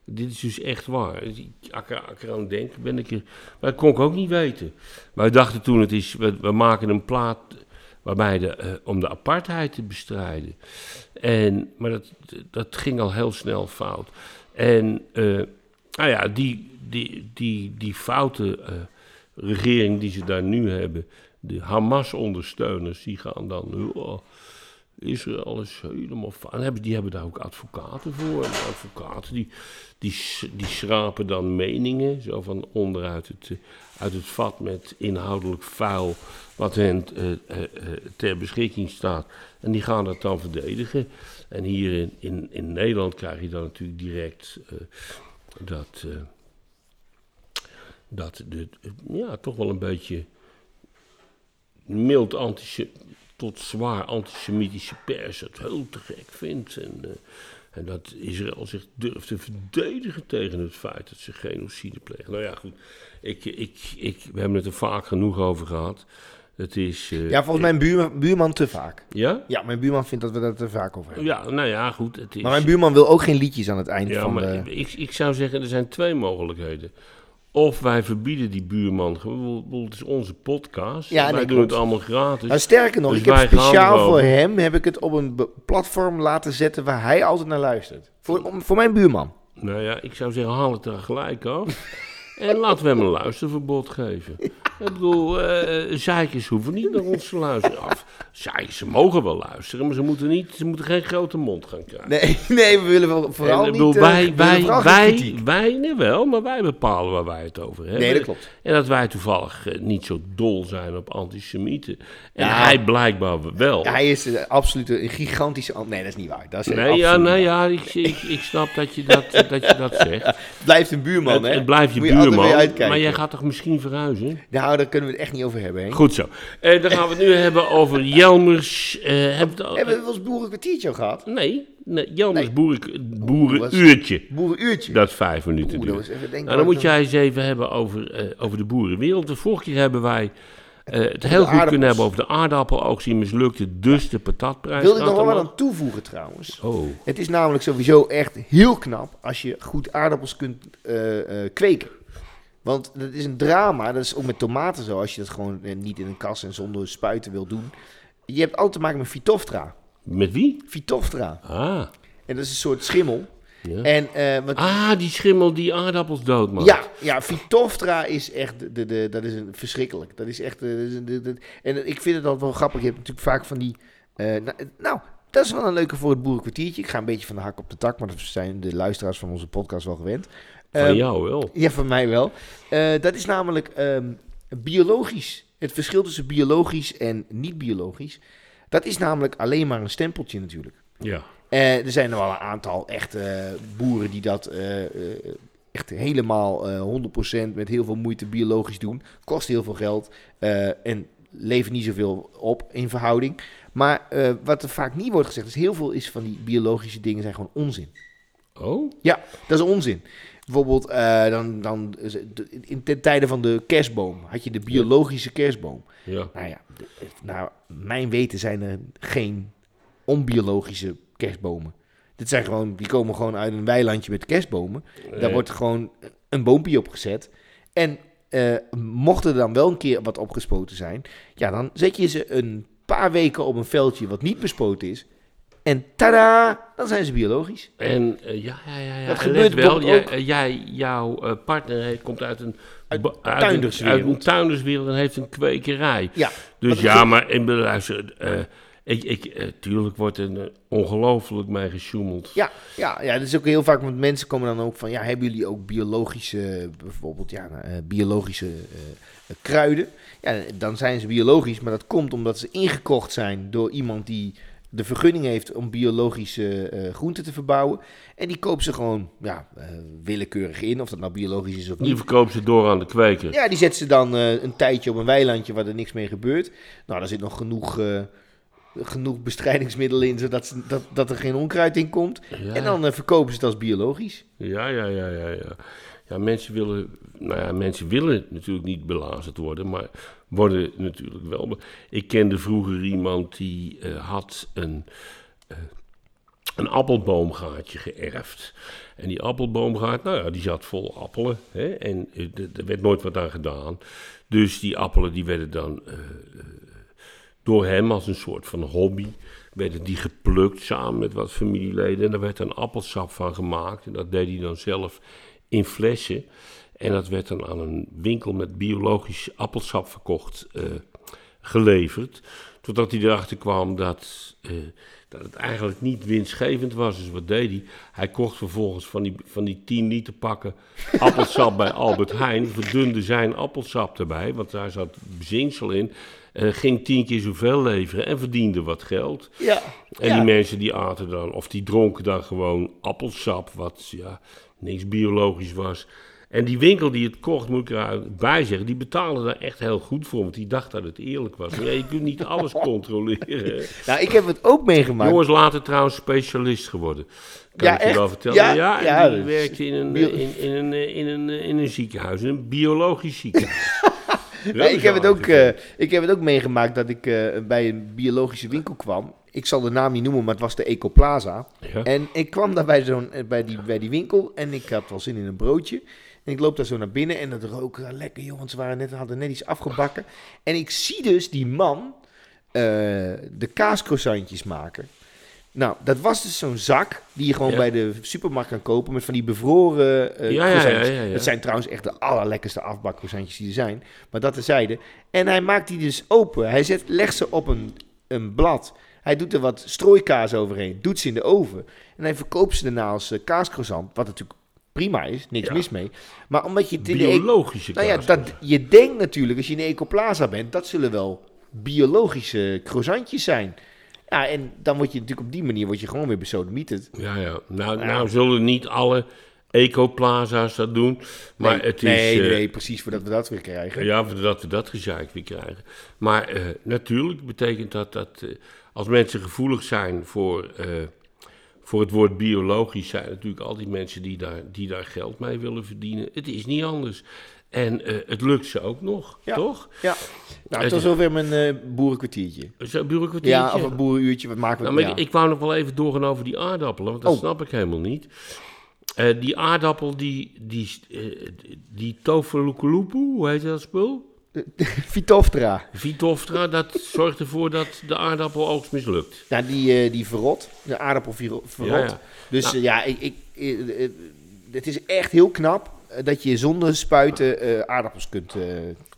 [0.04, 1.22] Dit is dus echt waar.
[1.24, 3.22] Als ik eraan denk, ben ik er.
[3.60, 4.72] Maar dat kon ik ook niet weten.
[5.14, 7.38] Maar we dachten toen: het is, we, maken een plaat
[8.02, 10.54] waarbij de, uh, om de apartheid te bestrijden.
[11.12, 12.12] En, maar dat,
[12.50, 14.08] dat ging al heel snel fout.
[14.52, 15.42] En uh,
[15.90, 18.66] nou ja, die, die, die, die foute uh,
[19.34, 21.06] regering die ze daar nu hebben,
[21.40, 23.92] de Hamas-ondersteuners, die gaan dan.
[23.94, 24.18] Oh,
[24.98, 26.32] Israël is helemaal.
[26.50, 28.44] Hebben, die hebben daar ook advocaten voor.
[28.44, 29.48] En advocaten die,
[29.98, 30.14] die,
[30.52, 33.56] die schrapen dan meningen, zo van onderuit het, eh,
[33.98, 36.14] uit het vat met inhoudelijk vuil
[36.56, 37.68] wat hen eh, eh,
[38.16, 39.26] ter beschikking staat.
[39.60, 41.08] En die gaan dat dan verdedigen.
[41.48, 44.60] En hier in, in, in Nederland krijg je dan natuurlijk direct
[45.60, 46.06] dat,
[48.08, 48.68] dat de,
[49.08, 50.24] ja, toch wel een beetje
[51.88, 52.88] mild antische,
[53.38, 56.76] tot zwaar antisemitische pers het heel te gek vindt.
[56.76, 57.10] En, eh,
[57.70, 62.32] en dat Israël zich durft te verdedigen tegen het feit dat ze genocide plegen.
[62.32, 62.72] Nou ja, goed.
[63.20, 66.04] Ik, ik, ik, we hebben het er vaak genoeg over gehad.
[66.54, 67.10] Het is...
[67.12, 69.02] eh, Ja, volgens mijn buurman, buurman te vaak.
[69.10, 69.44] Ja?
[69.48, 71.28] Ja, mijn buurman vindt dat we dat te vaak over hebben.
[71.28, 72.16] Ja, nou ja, goed.
[72.16, 74.64] Het is, Maar mijn buurman wil ook geen liedjes aan het eind ja, van maar
[74.64, 74.74] de...
[74.74, 76.90] ik, ik zou zeggen, er zijn twee mogelijkheden.
[77.58, 79.12] Of wij verbieden die buurman
[79.82, 81.10] Het is onze podcast.
[81.10, 81.70] Ja, wij nee, doen klopt.
[81.70, 82.48] het allemaal gratis.
[82.48, 86.20] Nou, sterker nog, Dus ik heb speciaal voor hem heb ik het op een platform
[86.20, 88.10] laten zetten waar hij altijd naar luistert.
[88.20, 89.32] Voor, om- voor mijn buurman.
[89.54, 91.96] Nou ja, ik zou zeggen, haal het er gelijk af.
[92.38, 94.36] en laten we hem een luisterverbod geven.
[94.78, 97.80] Ik bedoel, eh zeikers hoeven niet naar ons te luisteren.
[97.80, 98.04] Af.
[98.70, 102.08] Ze mogen wel luisteren, maar ze moeten, niet, ze moeten geen grote mond gaan krijgen.
[102.08, 103.96] Nee, nee, we willen wel- vooral En, niet...
[103.96, 108.00] eh, wij, wij, wij, wij, nee wel, maar wij bepalen waar wij het over hebben.
[108.02, 108.48] Nee, dat klopt.
[108.62, 111.98] En dat wij toevallig eh, niet zo dol zijn op antisemieten.
[112.34, 112.62] En Ja.
[112.64, 113.84] hij blijkbaar wel.
[113.84, 115.72] Ja, hij is absoluut een gigantische...
[115.74, 116.46] an- Nee, dat is niet waar.
[116.50, 119.74] Dat is nee, ja, nee, ja, ik, ik, ik snap dat je dat, dat, je
[119.78, 120.24] dat zegt.
[120.26, 121.50] Het blijft een buurman, het, hè?
[121.54, 122.28] het blijft je Moet altijd
[122.74, 124.40] buurman, maar jij gaat toch misschien verhuizen?
[124.68, 125.90] Nou, daar kunnen we het echt niet over hebben, hè?
[125.90, 126.28] Goed zo.
[126.60, 129.00] Eh, dan gaan we het nu hebben over Jelmers.
[129.00, 131.26] eh heb al- Hebben we wel eens boerenkwartiertje al gehad?
[131.26, 132.54] Nee, nee Jelmers Nee.
[132.54, 134.22] boeren, boerenuurtje.
[134.30, 134.92] Boerenuurtje.
[134.92, 138.24] Dat is vijf minuten was even Nou, dan moet jij eens even hebben over, eh,
[138.44, 139.26] over de boerenwereld.
[139.26, 140.30] De vorige keer hebben wij
[140.84, 144.82] het heel goed kunnen hebben over de aardappeloogst die mislukte, dus de patatprijs.
[144.82, 146.60] Wilde ik nog wel wat aan toevoegen, trouwens.
[146.60, 150.64] Oh, Het is namelijk sowieso echt heel knap als je goed aardappels kunt
[151.52, 151.88] kweken.
[152.68, 155.58] Want dat is een drama, dat is ook met tomaten zo, als je dat gewoon
[155.62, 157.70] eh, niet in een kas en zonder spuiten wil doen.
[158.26, 159.74] Je hebt altijd te maken met Phytophthora.
[160.02, 160.62] met wie?
[160.66, 161.40] Phytophthora.
[161.42, 161.86] Ah,
[162.26, 163.26] En dat is een soort schimmel.
[163.62, 163.82] ja.
[163.82, 166.66] En, eh, wat, ah die schimmel die aardappels doodmaakt.
[166.66, 170.16] ja, ja, Phytophthora is echt, de, de, de- dat is een, verschrikkelijk.
[170.16, 172.52] Dat is echt, eh, dat is een- de- de- en ik vind het altijd wel
[172.52, 172.80] grappig.
[172.80, 173.76] Je hebt natuurlijk vaak van die,
[174.16, 174.98] eh, nou, nou,
[175.30, 176.82] dat is wel een leuke voor het boerenkwartiertje.
[176.82, 179.18] Ik ga een beetje van de hak op de tak, maar dat zijn de luisteraars
[179.18, 180.26] van onze podcast wel gewend.
[180.72, 181.50] Van Ehm, jou wel.
[181.52, 182.32] Ja, van mij wel.
[182.70, 184.12] Eh, dat is namelijk ehm,
[184.48, 185.46] biologisch.
[185.58, 188.20] Het verschil tussen biologisch en niet biologisch.
[188.68, 190.76] Dat is namelijk alleen maar een stempeltje natuurlijk.
[190.98, 191.22] Ja.
[191.48, 194.50] Eh, er zijn er wel een aantal echte eh, boeren die dat
[195.72, 199.02] echt helemaal eh 100% met heel veel moeite biologisch doen.
[199.24, 200.10] Kost heel veel geld
[200.82, 203.40] en levert niet zoveel op in verhouding.
[203.72, 204.08] Maar
[204.44, 207.34] wat er vaak niet wordt gezegd is heel veel is van die biologische dingen zijn
[207.34, 207.92] gewoon onzin.
[208.54, 208.92] Oh?
[209.02, 210.02] Ja, dat is onzin.
[210.48, 211.94] Bijvoorbeeld, eh, dan, dan,
[212.60, 215.84] in ten tijde van de kerstboom had je de biologische kerstboom.
[216.04, 216.30] Ja.
[216.34, 216.60] Nou ja,
[217.22, 219.50] naar mijn weten zijn er geen
[220.04, 221.74] onbiologische kerstbomen.
[222.16, 224.84] Dit zijn gewoon, die komen gewoon uit een weilandje met kerstbomen.
[225.20, 225.90] Daar wordt gewoon
[226.28, 227.30] een boompje opgezet.
[227.72, 231.02] En eh, mocht er dan wel een keer wat opgespoten zijn,
[231.34, 235.06] ja, dan zet je ze een paar weken op een veldje wat niet bespoten is.
[235.68, 237.70] En tada, dan zijn ze biologisch.
[237.76, 239.06] En eh, ja, ja, ja, ja.
[239.06, 239.82] Dat gebeurt wel.
[239.82, 242.56] Jij, eh, jij, jouw eh, partner heeft- komt uit een,
[242.88, 244.00] Uit uit, een, tuinderswereld.
[244.00, 246.10] uit een tuinderswereld en heeft een kwekerij.
[246.12, 248.14] Ja, Dus ja, maar bedoel, luister,
[248.82, 252.30] ik, ik, tuurlijk wordt er ongelooflijk mee gesjoemeld.
[252.34, 255.02] Ja, ja, ja, dat is ook heel vaak, want mensen komen dan ook van, ja,
[255.02, 257.48] hebben jullie ook biologische, bijvoorbeeld, ja,
[257.84, 258.50] biologische
[259.42, 259.88] kruiden?
[260.20, 264.34] Ja, dan zijn ze biologisch, maar dat komt omdat ze ingekocht zijn door iemand die
[264.70, 267.80] de vergunning heeft om biologische eh, groenten te verbouwen.
[268.16, 269.64] En die kopen ze gewoon, ja, eh,
[270.02, 271.96] willekeurig in, of dat nou biologisch is of Die niet.
[271.96, 273.32] verkoopt ze door aan de kweker.
[273.32, 276.08] Ja, die zetten ze dan eh, een tijdje op een weilandje waar er niks mee
[276.08, 276.50] gebeurt.
[276.86, 277.80] Nou, daar zit nog genoeg,
[278.82, 282.20] genoeg bestrijdingsmiddelen in, zodat ze, dat, dat er geen onkruid in komt.
[282.42, 282.54] Ja.
[282.54, 284.24] En dan verkopen ze het als biologisch.
[284.36, 285.56] Ja, ja, ja, ja, ja.
[286.08, 289.88] Ja, mensen willen, nou ja, mensen willen natuurlijk niet belazerd worden, maar
[290.28, 291.58] worden natuurlijk wel.
[291.90, 294.84] Ik kende vroeger iemand die eh, had een,
[295.46, 295.56] eh,
[296.56, 298.54] een appelboomgaatje geërfd.
[298.96, 301.38] En die appelboomgaard, nou ja, die zat vol appelen.
[301.50, 302.24] Hè, en eh,
[302.56, 303.78] er werd nooit wat aan gedaan.
[304.26, 305.82] Dus die appelen die werden dan
[307.42, 309.06] door hem als een soort van hobby
[309.52, 312.04] werden die geplukt samen met wat familieleden.
[312.04, 313.86] En daar werd een appelsap van gemaakt.
[313.86, 315.00] En dat deed hij dan zelf
[315.48, 316.24] in flessen.
[316.78, 320.62] En dat werd dan aan een winkel met biologisch appelsap verkocht, eh,
[321.40, 322.22] geleverd.
[322.60, 324.52] Totdat hij erachter kwam dat, eh,
[325.08, 326.96] dat het eigenlijk niet winstgevend was.
[326.98, 327.64] Dus wat deed hij?
[327.92, 330.54] Hij kocht vervolgens van die, van die 10 liter pakken
[330.98, 332.46] appelsap bij Albert Heijn.
[332.46, 335.92] Verdunde zijn appelsap erbij, want daar zat bezinksel in.
[336.32, 339.30] eh, ging tien keer zoveel leveren en verdiende wat geld.
[339.36, 339.62] Ja.
[339.98, 340.14] En ja.
[340.14, 344.20] die mensen die aten dan, of die dronken dan gewoon appelsap, wat ja,
[344.58, 345.86] niks biologisch was.
[346.28, 349.78] En die winkel die het kocht, moet ik erbij zeggen, die betaalde daar echt heel
[349.78, 351.56] goed voor, want die dacht dat het eerlijk was.
[351.56, 353.64] Maar ja, je kunt niet alles controleren.
[353.86, 355.10] Nou, ik heb het ook meegemaakt.
[355.10, 357.06] Jongens later trouwens specialist geworden.
[357.56, 358.36] Kan Ja, ik je wel vertellen.
[358.36, 358.52] Ja?
[358.54, 362.22] Ja, Ja, die is- werkte in een, in, in, een, in, een, in een ziekenhuis,
[362.22, 363.80] in een biologisch ziekenhuis.
[364.54, 367.68] Ja, ik, heb het ook, eh, ik heb het ook meegemaakt dat ik eh, bij
[367.68, 369.14] een biologische winkel kwam.
[369.30, 371.46] Ik zal de naam niet noemen, maar het was de Ecoplaza.
[371.74, 371.82] Ja.
[371.82, 374.88] En ik kwam daar bij, zo'n, eh, bij, die, bij die winkel en ik had
[374.90, 375.82] wel zin in een broodje.
[376.28, 378.78] En ik loop daar zo naar binnen en dat rook eh, lekker, want ze waren
[378.78, 380.04] net, hadden net iets afgebakken.
[380.42, 381.94] En ik zie dus die man
[382.50, 382.62] eh,
[383.30, 384.88] de kaascroissantjes maken.
[385.52, 387.56] Nou, dat was dus zo'n zak die je gewoon Ja.
[387.56, 390.88] bij de supermarkt kan kopen met van die bevroren Ja, ja, croissantjes.
[390.88, 391.12] ja, ja, ja.
[391.12, 393.82] Dat zijn trouwens echt de allerlekkerste afbakcroissantjes die er zijn.
[394.10, 394.78] Maar dat terzijde.
[395.10, 396.50] En hij maakt die dus open.
[396.50, 398.72] Hij zet, legt ze op een, een blad.
[399.02, 400.78] Hij doet er wat strooikaas overheen.
[400.82, 401.66] Doet ze in de oven.
[401.96, 403.90] En hij verkoopt ze daarna als uh, kaascroissant.
[403.94, 404.37] Wat natuurlijk
[404.78, 405.26] prima is.
[405.30, 405.54] Niks Ja.
[405.54, 405.90] mis mee.
[406.28, 409.58] Maar omdat je het de Biologische nou ja, dat, je denkt natuurlijk als je in
[409.58, 413.54] de Ecoplaza bent, dat zullen wel biologische croissantjes zijn.
[414.08, 416.90] Ja, en dan word je natuurlijk op die manier word je gewoon weer besodemieterd.
[416.92, 417.40] Ja, ja.
[417.46, 417.84] Nou, Ja.
[417.84, 419.04] nou zullen niet alle
[419.50, 421.00] ecoplaza's dat doen.
[421.36, 421.82] Maar nee, het is...
[421.82, 423.84] nee, eh, nee, precies voordat we dat weer krijgen.
[423.84, 425.58] Ja, dat we dat gezeik weer krijgen.
[425.98, 428.28] Maar eh, natuurlijk betekent dat dat eh,
[428.72, 430.50] als mensen gevoelig zijn voor,
[431.68, 435.64] voor het woord biologisch, zijn natuurlijk altijd mensen die daar, die daar geld mee willen
[435.64, 436.08] verdienen.
[436.12, 437.02] Het is niet anders.
[437.48, 439.34] En eh, het lukt ze ook nog, Ja.
[439.34, 439.68] toch?
[439.82, 439.96] Ja.
[440.48, 442.50] Nou, Het is- zover mijn eh boerenkwartiertje.
[442.58, 443.38] Zo'n bureaucratieetje.
[443.38, 444.70] Ja, of een boerenuurtje, wat maken we?
[444.70, 444.90] Nou, ja.
[444.90, 447.18] ik, ik wou nog wel even doorgaan over die aardappelen, want dat Oh.
[447.18, 448.06] snap ik helemaal niet.
[448.94, 450.70] Eh, die aardappel, die, die,
[451.74, 451.96] die
[452.92, 454.07] hoe heet dat spul?
[454.96, 455.68] Vitoftra.
[455.72, 459.24] Vitoftra, dat zorgt ervoor dat de aardappeloogst mislukt.
[459.28, 460.48] Nou, die, eh, die verrot.
[460.62, 461.46] De aardappel verrot.
[461.56, 462.00] Ja, ja.
[462.30, 462.56] Dus Nou.
[462.56, 463.88] eh, ja, ik, ik, eh,
[464.50, 465.70] het is echt heel knap
[466.04, 468.32] dat je zonder spuiten aardappels kunt,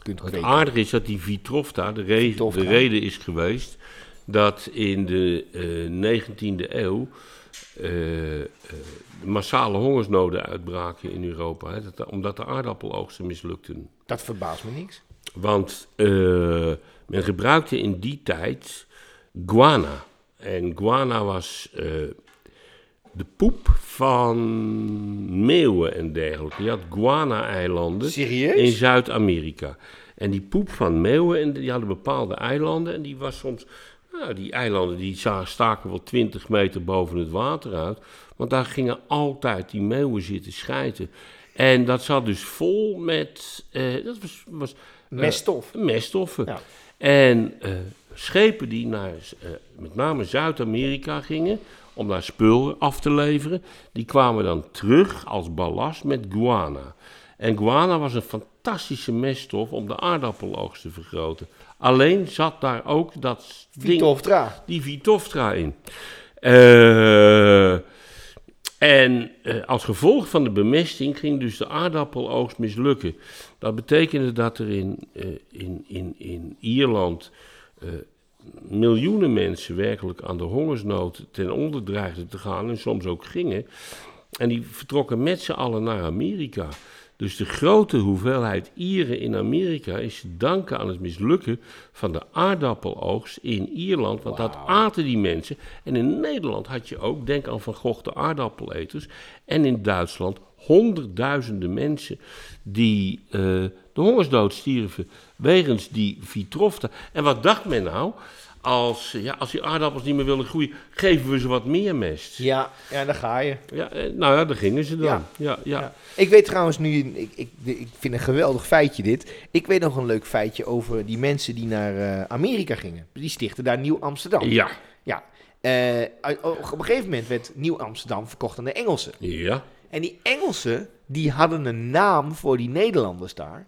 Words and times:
kunt 0.02 0.20
Het 0.20 0.28
kweken. 0.30 0.48
aardige 0.48 0.80
is 0.80 0.90
dat 0.90 1.06
die 1.06 1.20
Vitofta, 1.20 1.92
de, 1.92 2.02
re- 2.02 2.34
de 2.50 2.62
reden 2.64 3.02
is 3.02 3.16
geweest 3.16 3.76
dat 4.24 4.68
in 4.72 5.06
de 5.06 5.44
eh 5.52 6.20
19e 6.20 6.74
eeuw 6.76 7.08
massale 9.24 9.78
hongersnoden 9.78 10.46
uitbraken 10.46 11.12
in 11.12 11.24
Europa. 11.24 11.72
Hè, 11.72 11.80
dat, 11.94 12.08
omdat 12.08 12.36
de 12.36 12.44
aardappeloogsten 12.46 13.26
mislukten. 13.26 13.88
Dat 14.06 14.22
verbaast 14.22 14.64
me 14.64 14.70
niks. 14.70 15.02
Want 15.34 15.88
eh, 15.96 16.72
men 17.06 17.22
gebruikte 17.22 17.78
in 17.78 17.98
die 18.00 18.20
tijd 18.22 18.86
guana. 19.46 20.04
En 20.36 20.72
guana 20.76 21.24
was 21.24 21.70
eh, 21.74 21.84
de 23.12 23.24
poep 23.36 23.68
van 23.78 25.44
meeuwen 25.44 25.94
en 25.94 26.12
dergelijke. 26.12 26.62
Je 26.62 26.68
had 26.68 26.80
guana-eilanden 26.90 28.14
in 28.56 28.72
Zuid-Amerika. 28.72 29.76
En 30.14 30.30
die 30.30 30.40
poep 30.40 30.70
van 30.70 31.00
meeuwen, 31.00 31.40
en 31.40 31.52
die 31.52 31.70
hadden 31.70 31.88
bepaalde 31.88 32.34
eilanden. 32.34 32.94
En 32.94 33.02
die 33.02 33.16
was 33.16 33.38
soms, 33.38 33.66
nou, 34.12 34.34
die 34.34 34.52
eilanden 34.52 34.96
die 34.96 35.16
staken 35.44 35.90
wel 35.90 36.02
20 36.02 36.48
meter 36.48 36.84
boven 36.84 37.18
het 37.18 37.30
water 37.30 37.74
uit. 37.74 37.98
Want 38.36 38.50
daar 38.50 38.64
gingen 38.64 38.98
altijd 39.06 39.70
die 39.70 39.82
meeuwen 39.82 40.22
zitten 40.22 40.52
schijten. 40.52 41.10
En 41.54 41.84
dat 41.84 42.02
zat 42.02 42.26
dus 42.26 42.40
vol 42.40 42.96
met, 42.96 43.64
eh, 43.70 44.04
dat 44.04 44.18
was, 44.18 44.44
was 44.48 44.74
eh, 45.10 45.18
Meststof. 45.18 45.74
meststoffen. 45.74 46.44
Ja. 46.46 46.60
En 46.96 47.54
eh, 47.60 47.70
schepen 48.14 48.68
die 48.68 48.86
naar 48.86 49.12
eh, 49.40 49.48
met 49.78 49.94
name 49.94 50.24
Zuid-Amerika 50.24 51.20
gingen 51.20 51.60
om 51.94 52.08
daar 52.08 52.22
spullen 52.22 52.76
af 52.78 53.00
te 53.00 53.10
leveren, 53.10 53.62
die 53.92 54.04
kwamen 54.04 54.44
dan 54.44 54.64
terug 54.70 55.26
als 55.26 55.54
ballast 55.54 56.04
met 56.04 56.26
guana. 56.32 56.94
En 57.36 57.56
guana 57.56 57.98
was 57.98 58.14
een 58.14 58.22
fantastische 58.22 59.12
meststof 59.12 59.72
om 59.72 59.86
de 59.86 60.00
aardappeloogst 60.00 60.82
te 60.82 60.90
vergroten. 60.90 61.46
Alleen 61.78 62.28
zat 62.28 62.60
daar 62.60 62.86
ook 62.86 63.22
dat 63.22 63.68
ding, 63.72 63.92
Vitoftra. 63.92 64.62
die 64.66 64.82
Vitoftra 64.82 65.52
in. 65.52 65.74
Eh, 66.34 67.78
en 68.80 69.30
eh, 69.42 69.64
als 69.64 69.84
gevolg 69.84 70.28
van 70.28 70.44
de 70.44 70.50
bemesting 70.50 71.18
ging 71.18 71.40
dus 71.40 71.56
de 71.56 71.68
aardappeloogst 71.68 72.58
mislukken. 72.58 73.16
Dat 73.58 73.74
betekende 73.74 74.32
dat 74.32 74.58
er 74.58 74.70
in, 74.70 74.98
eh, 75.12 75.26
in, 75.50 75.84
in, 75.88 76.14
in 76.18 76.56
Ierland 76.60 77.30
eh, 77.78 77.88
miljoenen 78.68 79.32
mensen 79.32 79.76
werkelijk 79.76 80.22
aan 80.22 80.38
de 80.38 80.44
hongersnood 80.44 81.26
ten 81.30 81.52
onder 81.52 81.82
dreigden 81.82 82.28
te 82.28 82.38
gaan 82.38 82.68
en 82.68 82.78
soms 82.78 83.06
ook 83.06 83.24
gingen. 83.24 83.66
En 84.38 84.48
die 84.48 84.62
vertrokken 84.62 85.22
met 85.22 85.40
z'n 85.40 85.52
allen 85.52 85.82
naar 85.82 86.02
Amerika. 86.02 86.68
Dus 87.20 87.36
de 87.36 87.44
grote 87.44 87.96
hoeveelheid 87.96 88.70
Ieren 88.74 89.20
in 89.20 89.36
Amerika 89.36 89.98
is 89.98 90.20
te 90.20 90.36
danken 90.36 90.78
aan 90.78 90.88
het 90.88 91.00
mislukken 91.00 91.60
van 91.92 92.12
de 92.12 92.22
aardappeloogst 92.32 93.38
in 93.42 93.68
Ierland. 93.68 94.22
Want 94.22 94.36
dat 94.36 94.56
aten 94.66 95.04
die 95.04 95.18
mensen. 95.18 95.56
En 95.84 95.96
in 95.96 96.20
Nederland 96.20 96.66
had 96.66 96.88
je 96.88 96.98
ook, 96.98 97.26
denk 97.26 97.48
aan 97.48 97.60
Van 97.60 97.74
Gogh 97.74 98.02
de 98.02 98.14
aardappeleters. 98.14 99.08
En 99.44 99.64
in 99.64 99.82
Duitsland 99.82 100.38
honderdduizenden 100.54 101.74
mensen 101.74 102.18
die 102.62 103.20
eh, 103.30 103.40
de 103.92 104.00
hongersdood 104.00 104.52
stierven 104.52 105.08
wegens 105.36 105.88
die 105.88 106.18
vitrofta. 106.20 106.90
En 107.12 107.24
wat 107.24 107.42
dacht 107.42 107.64
men 107.64 107.82
nou? 107.82 108.12
Als, 108.60 109.10
ja, 109.12 109.36
als 109.38 109.50
die 109.50 109.62
aardappels 109.62 110.02
niet 110.02 110.14
meer 110.14 110.24
willen 110.24 110.44
groeien, 110.44 110.72
geven 110.90 111.30
we 111.30 111.38
ze 111.38 111.48
wat 111.48 111.64
meer 111.64 111.96
mest. 111.96 112.38
Ja, 112.38 112.70
ja, 112.90 113.04
daar 113.04 113.14
ga 113.14 113.38
je. 113.38 113.56
Ja, 113.74 113.90
eh, 113.90 114.12
nou 114.12 114.36
ja, 114.36 114.44
daar 114.44 114.56
gingen 114.56 114.84
ze 114.84 114.96
dan. 114.96 115.06
Ja. 115.06 115.22
Ja, 115.36 115.58
ja. 115.64 115.80
Ja. 115.80 115.92
Ik 116.14 116.28
weet 116.28 116.44
trouwens 116.44 116.78
nu, 116.78 116.90
ik, 116.98 117.30
ik, 117.34 117.48
ik 117.64 117.88
vind 117.98 118.14
een 118.14 118.20
geweldig 118.20 118.66
feitje 118.66 119.02
dit. 119.02 119.32
Ik 119.50 119.66
weet 119.66 119.80
nog 119.80 119.96
een 119.96 120.06
leuk 120.06 120.26
feitje 120.26 120.64
over 120.64 121.06
die 121.06 121.18
mensen 121.18 121.54
die 121.54 121.66
naar 121.66 121.96
eh, 121.96 122.24
Amerika 122.24 122.74
gingen. 122.74 123.06
Die 123.12 123.28
stichten 123.30 123.64
daar 123.64 123.78
Nieuw 123.78 123.98
Amsterdam. 124.00 124.42
Ja. 124.48 124.68
Ja. 125.02 125.22
Eh, 125.60 125.98
uit- 126.20 126.40
op 126.42 126.78
een 126.78 126.84
gegeven 126.84 127.04
moment 127.10 127.26
werd 127.28 127.50
Nieuw 127.54 127.78
Amsterdam 127.78 128.28
verkocht 128.28 128.58
aan 128.58 128.64
de 128.64 128.72
Engelsen. 128.72 129.12
Ja. 129.18 129.64
En 129.90 130.00
die 130.00 130.18
Engelsen, 130.22 130.88
die 131.06 131.30
hadden 131.30 131.64
een 131.64 131.90
naam 131.90 132.34
voor 132.34 132.56
die 132.56 132.68
Nederlanders 132.68 133.34
daar. 133.34 133.66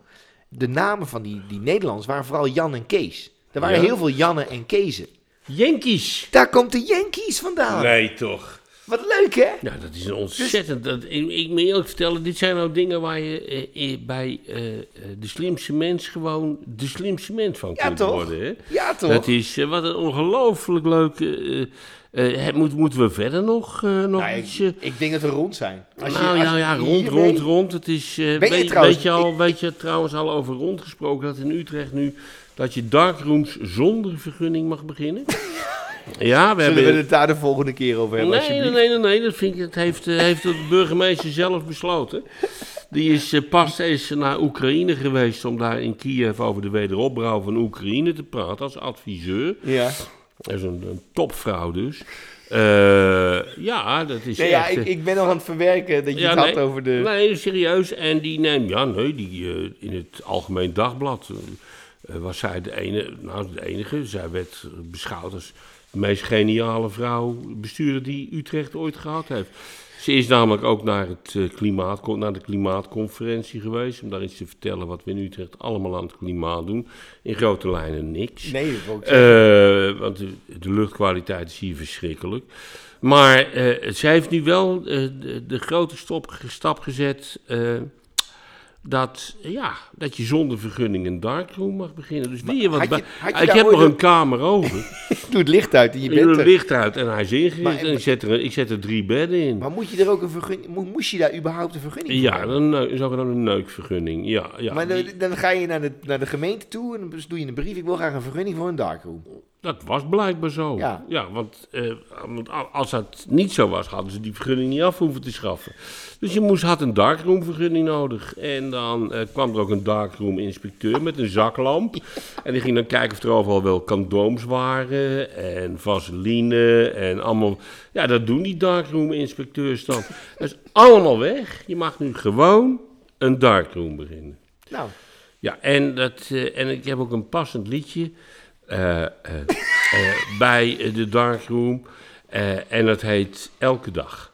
De 0.49 0.69
namen 0.69 1.07
van 1.07 1.23
die, 1.23 1.43
die 1.49 1.61
Nederlanders 1.61 2.07
waren 2.07 2.25
vooral 2.25 2.49
Jan 2.49 2.75
en 2.75 2.87
Kees. 2.87 3.31
Er 3.53 3.61
waren 3.61 3.77
Ja. 3.81 3.83
heel 3.85 3.97
veel 3.97 4.09
Jannen 4.09 4.51
en 4.51 4.67
Kezen. 4.67 5.07
Yankees. 5.47 6.27
Daar 6.31 6.49
komt 6.49 6.73
de 6.73 6.81
Yankees 6.87 7.39
vandaan. 7.39 7.83
Nee, 7.83 8.15
toch. 8.15 8.61
Wat 8.85 9.01
leuk, 9.19 9.35
hè? 9.35 9.49
Ja, 9.61 9.77
dat 9.81 9.95
is 9.95 10.05
een 10.05 10.15
ontzettend. 10.15 10.85
Dat, 10.85 11.05
ik, 11.09 11.29
ik 11.29 11.49
moet 11.49 11.61
je 11.61 11.67
eerlijk 11.67 11.87
vertellen, 11.87 12.23
dit 12.23 12.39
zijn 12.39 12.55
nou 12.57 12.73
dingen 12.73 13.01
waar 13.01 13.21
je 13.21 13.45
eh, 13.75 13.93
eh, 13.93 13.99
bij 14.01 14.41
eh, 14.47 14.79
eh, 14.79 14.83
de 15.19 15.29
slimste 15.29 15.73
mens 15.73 16.09
gewoon 16.09 16.59
de 16.65 16.87
slimste 16.87 17.33
mens 17.33 17.59
van 17.59 17.71
Ja, 17.75 17.87
kunt 17.87 17.97
toch? 17.97 18.11
worden. 18.11 18.41
Hè? 18.45 18.53
Ja, 18.69 18.95
toch? 18.95 19.11
Dat 19.11 19.29
is 19.29 19.57
eh, 19.57 19.69
wat 19.69 19.85
een 19.85 19.95
ongelooflijk 19.97 21.21
eh, 21.21 21.61
eh, 22.11 22.45
het 22.45 22.55
moet, 22.55 22.77
moeten 22.77 23.01
we 23.01 23.11
verder 23.11 23.43
nog, 23.43 23.83
eh, 23.85 23.91
nog 24.05 24.21
Nou, 24.21 24.37
iets. 24.39 24.61
ik, 24.61 24.75
ik 24.79 24.99
denk 24.99 25.13
dat 25.13 25.21
we 25.21 25.29
rond 25.29 25.57
zijn. 25.57 25.85
Als 26.03 26.13
je- 26.13 26.19
nou 26.19 26.39
als 26.39 26.47
ja, 26.49 26.53
je 26.53 26.59
ja, 26.59 26.77
rond, 26.77 27.09
rond, 27.09 27.39
rond. 27.39 27.73
Het 27.73 27.89
is, 27.89 28.19
eh, 28.19 28.33
je 28.33 28.39
weet, 28.39 28.67
trouwens- 28.69 28.95
weet, 28.95 29.03
je 29.05 29.11
al, 29.11 29.31
ik- 29.31 29.37
weet 29.37 29.61
je 29.61 29.77
trouwens 29.77 30.15
al 30.15 30.31
over 30.31 30.55
rond 30.55 30.81
gesproken 30.81 31.27
dat 31.27 31.37
in 31.37 31.51
Utrecht 31.51 31.93
nu 31.93 32.15
dat 32.55 32.75
je 32.75 32.89
darkrooms 32.89 33.61
zonder 33.61 34.19
vergunning 34.19 34.69
mag 34.69 34.85
beginnen? 34.85 35.25
ja, 36.19 36.57
we 36.57 36.63
Zullen 36.63 36.77
hebben. 36.77 36.93
we 36.93 36.99
het 36.99 37.09
daar 37.09 37.27
de 37.27 37.37
volgende 37.37 37.73
keer 37.73 37.97
over 37.97 38.19
hebben, 38.19 38.39
Nee, 38.39 38.61
nee, 38.61 38.71
nee, 38.71 38.99
nee, 38.99 39.23
dat 39.23 39.35
vind 39.35 39.55
ik, 39.55 39.61
dat 39.61 39.75
heeft, 39.75 40.07
eh, 40.07 40.17
heeft 40.17 40.43
de 40.43 40.67
burgemeester 40.69 41.31
zelf 41.31 41.67
besloten. 41.67 42.23
Die 42.93 43.13
is 43.13 43.33
eh, 43.33 43.41
pas 43.51 43.79
eens 43.79 44.11
naar 44.11 44.41
Oekraïne 44.41 44.97
geweest 44.97 45.45
om 45.45 45.59
daar 45.59 45.81
in 45.81 45.97
Kiev 45.97 46.41
over 46.41 46.63
de 46.63 46.71
wederopbouw 46.71 47.41
van 47.41 47.57
Oekraïne 47.57 48.13
te 48.13 48.23
praten 48.23 48.59
als 48.59 48.79
adviseur. 48.79 49.55
Ja. 49.61 49.91
Dat 50.37 50.55
is 50.55 50.63
een, 50.63 50.83
een 50.91 51.01
topvrouw 51.13 51.71
dus. 51.71 52.03
Eh, 52.49 53.57
ja, 53.57 54.05
dat 54.05 54.21
is 54.25 54.39
Nee, 54.39 54.49
ja, 54.49 54.69
echt... 54.69 54.77
ik, 54.77 54.85
eh, 54.85 54.91
ik 54.91 55.05
ben 55.05 55.17
nog 55.17 55.29
aan 55.29 55.37
het 55.37 55.45
verwerken 55.45 56.05
dat 56.05 56.15
je 56.15 56.21
ja, 56.21 56.29
het 56.29 56.39
had 56.39 56.55
nee, 56.55 56.65
over 56.65 56.83
de... 56.83 57.01
Nee, 57.05 57.37
serieus. 57.37 57.95
En 57.95 58.19
die 58.19 58.41
neemt, 58.41 58.69
ja, 58.69 58.85
nee, 58.85 59.15
die 59.15 59.47
in 59.79 59.95
het 59.95 60.25
Algemeen 60.25 60.75
Dagblad 60.75 61.31
was 62.03 62.39
zij 62.39 62.61
de, 62.61 62.77
ene, 62.77 63.15
nou, 63.21 63.53
de 63.55 63.67
enige. 63.67 64.07
Zij 64.07 64.31
werd 64.31 64.67
beschouwd 64.91 65.33
als 65.33 65.53
de 65.91 65.99
meest 65.99 66.23
geniale 66.23 66.91
vrouw, 66.91 67.37
bestuurder 67.47 68.03
die 68.03 68.37
Utrecht 68.37 68.75
ooit 68.75 68.97
gehad 68.97 69.29
heeft. 69.29 69.51
Ze 70.03 70.13
is 70.13 70.27
namelijk 70.27 70.65
ook 70.65 70.83
naar, 70.83 71.09
het, 71.09 71.35
eh, 71.37 71.57
klimaat, 71.57 72.07
naar 72.17 72.33
de 72.33 72.41
klimaatconferentie 72.41 73.61
geweest. 73.61 74.03
Om 74.03 74.11
daar 74.11 74.23
iets 74.23 74.37
te 74.37 74.47
vertellen 74.47 74.87
wat 74.87 75.05
we 75.05 75.11
in 75.11 75.19
Utrecht 75.19 75.59
allemaal 75.59 75.97
aan 75.97 76.03
het 76.03 76.17
klimaat 76.17 76.67
doen. 76.67 76.87
In 77.23 77.35
grote 77.35 77.71
lijnen 77.71 78.11
niks. 78.11 78.51
Nee, 78.51 78.73
dat 78.87 79.01
zeggen. 79.05 79.95
Eh, 79.95 80.01
want 80.01 80.17
de, 80.17 80.29
de 80.59 80.73
luchtkwaliteit 80.73 81.49
is 81.49 81.59
hier 81.59 81.77
verschrikkelijk. 81.77 82.45
Maar 83.01 83.53
eh, 83.53 83.93
zij 83.93 84.13
heeft 84.13 84.31
nu 84.31 84.43
wel 84.43 84.77
eh, 84.77 84.85
de, 85.21 85.47
de 85.47 85.59
grote 85.59 85.97
stop, 85.97 86.39
stap 86.47 86.79
gezet. 86.79 87.41
Dat, 88.89 89.37
ja, 89.41 89.73
dat 89.97 90.17
je 90.17 90.23
zonder 90.23 90.59
vergunning 90.59 91.07
een 91.07 91.21
darkroom 91.21 91.77
mag 91.77 91.95
beginnen. 91.95 92.31
Dus 92.31 92.41
je 92.47 92.69
wat 92.71 92.89
je- 92.89 92.97
ik 93.43 93.51
heb 93.51 93.71
nog 93.71 93.81
een- 93.81 93.87
een 93.87 93.97
kamer 93.97 94.41
over. 94.41 94.71
Doe 95.31 95.41
het 95.41 95.49
licht 95.49 95.75
uit 95.75 95.93
en 95.95 95.99
je 95.99 96.05
Ik 96.09 96.15
bent 96.15 96.23
doe 96.27 96.37
het 96.37 96.47
licht 96.47 96.71
uit 96.71 96.97
en 96.97 97.13
hij 97.13 97.23
is 97.23 97.33
ingericht. 97.33 97.63
Maar- 97.63 97.77
en 97.77 97.93
ik 97.93 97.99
zet, 97.99 98.23
er, 98.23 98.41
ik 98.41 98.53
zet 98.53 98.71
er 98.71 98.79
drie 98.79 99.05
bedden 99.05 99.39
in. 99.41 99.59
Maar 99.59 99.71
moet 99.71 99.89
je 99.89 100.03
er 100.03 100.11
ook 100.11 100.23
een 100.23 100.29
vergunning... 100.31 100.75
mo- 100.75 100.85
Moest 100.85 101.11
je 101.11 101.19
daar 101.19 101.35
überhaupt 101.37 101.75
een 101.75 101.81
vergunning 101.81 102.15
voor 102.15 102.23
ja, 102.31 102.39
hebben? 102.39 102.57
een, 102.57 102.69
neu- 102.71 102.97
zogenaamde 102.97 103.35
neukvergunning. 103.35 104.29
Ja, 104.29 104.51
ja, 104.59 104.75
Maar 104.75 104.89
dan, 104.89 104.97
die- 105.03 105.17
dan 105.17 105.37
ga 105.37 105.51
je 105.51 105.67
naar 105.67 105.81
de, 105.81 105.93
naar 106.03 106.19
de 106.19 106.27
gemeente 106.27 106.69
toe 106.69 106.95
en 106.95 107.01
dan 107.11 107.21
doe 107.29 107.39
je 107.41 107.47
een 107.47 107.55
brief. 107.55 107.77
Ik 107.77 107.85
wil 107.85 107.97
graag 107.97 108.15
een 108.15 108.23
vergunning 108.23 108.57
voor 108.57 108.69
een 108.69 108.77
darkroom. 108.77 109.23
Dat 109.63 109.83
was 109.85 110.03
blijkbaar 110.11 110.51
zo. 110.51 110.77
Ja. 110.77 111.31
want, 111.33 111.69
eh, 111.71 111.93
want 112.27 112.49
als 112.73 112.91
dat 112.91 113.27
niet 113.29 113.53
zo 113.53 113.69
was, 113.69 113.87
hadden 113.87 114.13
ze 114.13 114.21
die 114.21 114.35
vergunning 114.35 114.71
niet 114.71 114.83
af 114.83 114.99
hoeven 114.99 115.21
te 115.21 115.33
schaffen. 115.33 115.73
Dus 116.21 116.33
je 116.35 116.41
moest, 116.41 116.63
had 116.63 116.81
een 116.81 116.95
darkroom 116.95 117.45
vergunning 117.45 117.87
nodig. 117.87 118.37
En 118.37 118.71
dan 118.71 119.13
eh, 119.13 119.27
kwam 119.33 119.55
er 119.55 119.61
ook 119.61 119.71
een 119.71 119.83
darkroom 119.83 120.39
inspecteur 120.39 121.03
met 121.03 121.19
een 121.19 121.29
zaklamp. 121.29 121.97
En 122.45 122.53
die 122.53 122.61
ging 122.61 122.75
dan 122.75 122.87
kijken 122.87 123.17
of 123.17 123.23
er 123.23 123.31
overal 123.31 123.63
wel 123.63 123.85
condooms 123.85 124.45
waren 124.45 125.37
en 125.37 125.79
vaseline 125.79 126.89
en 126.89 127.23
allemaal. 127.23 127.59
Ja, 127.93 128.07
dat 128.07 128.27
doen 128.27 128.43
die 128.43 128.57
darkroom 128.57 129.13
inspecteurs 129.13 129.85
dan. 129.85 130.03
Dat 130.39 130.49
is 130.49 130.57
allemaal 130.73 131.19
weg. 131.19 131.63
Je 131.67 131.77
mag 131.77 131.99
nu 131.99 132.15
gewoon 132.15 132.81
een 133.19 133.39
darkroom 133.39 133.97
beginnen. 133.97 134.39
Nou, 134.71 134.89
Ja, 135.39 135.59
en, 135.61 135.95
dat, 135.95 136.29
eh, 136.31 136.59
en 136.59 136.69
ik 136.69 136.85
heb 136.85 136.99
ook 136.99 137.13
een 137.13 137.29
passend 137.29 137.69
liedje 137.69 138.11
bij 140.39 140.77
eh, 140.79 140.95
de 140.95 141.09
Darkroom. 141.09 141.87
eh 142.29 142.73
en 142.73 142.87
dat 142.87 143.01
heet 143.03 143.51
Elke 143.59 143.91
Dag. 143.91 144.32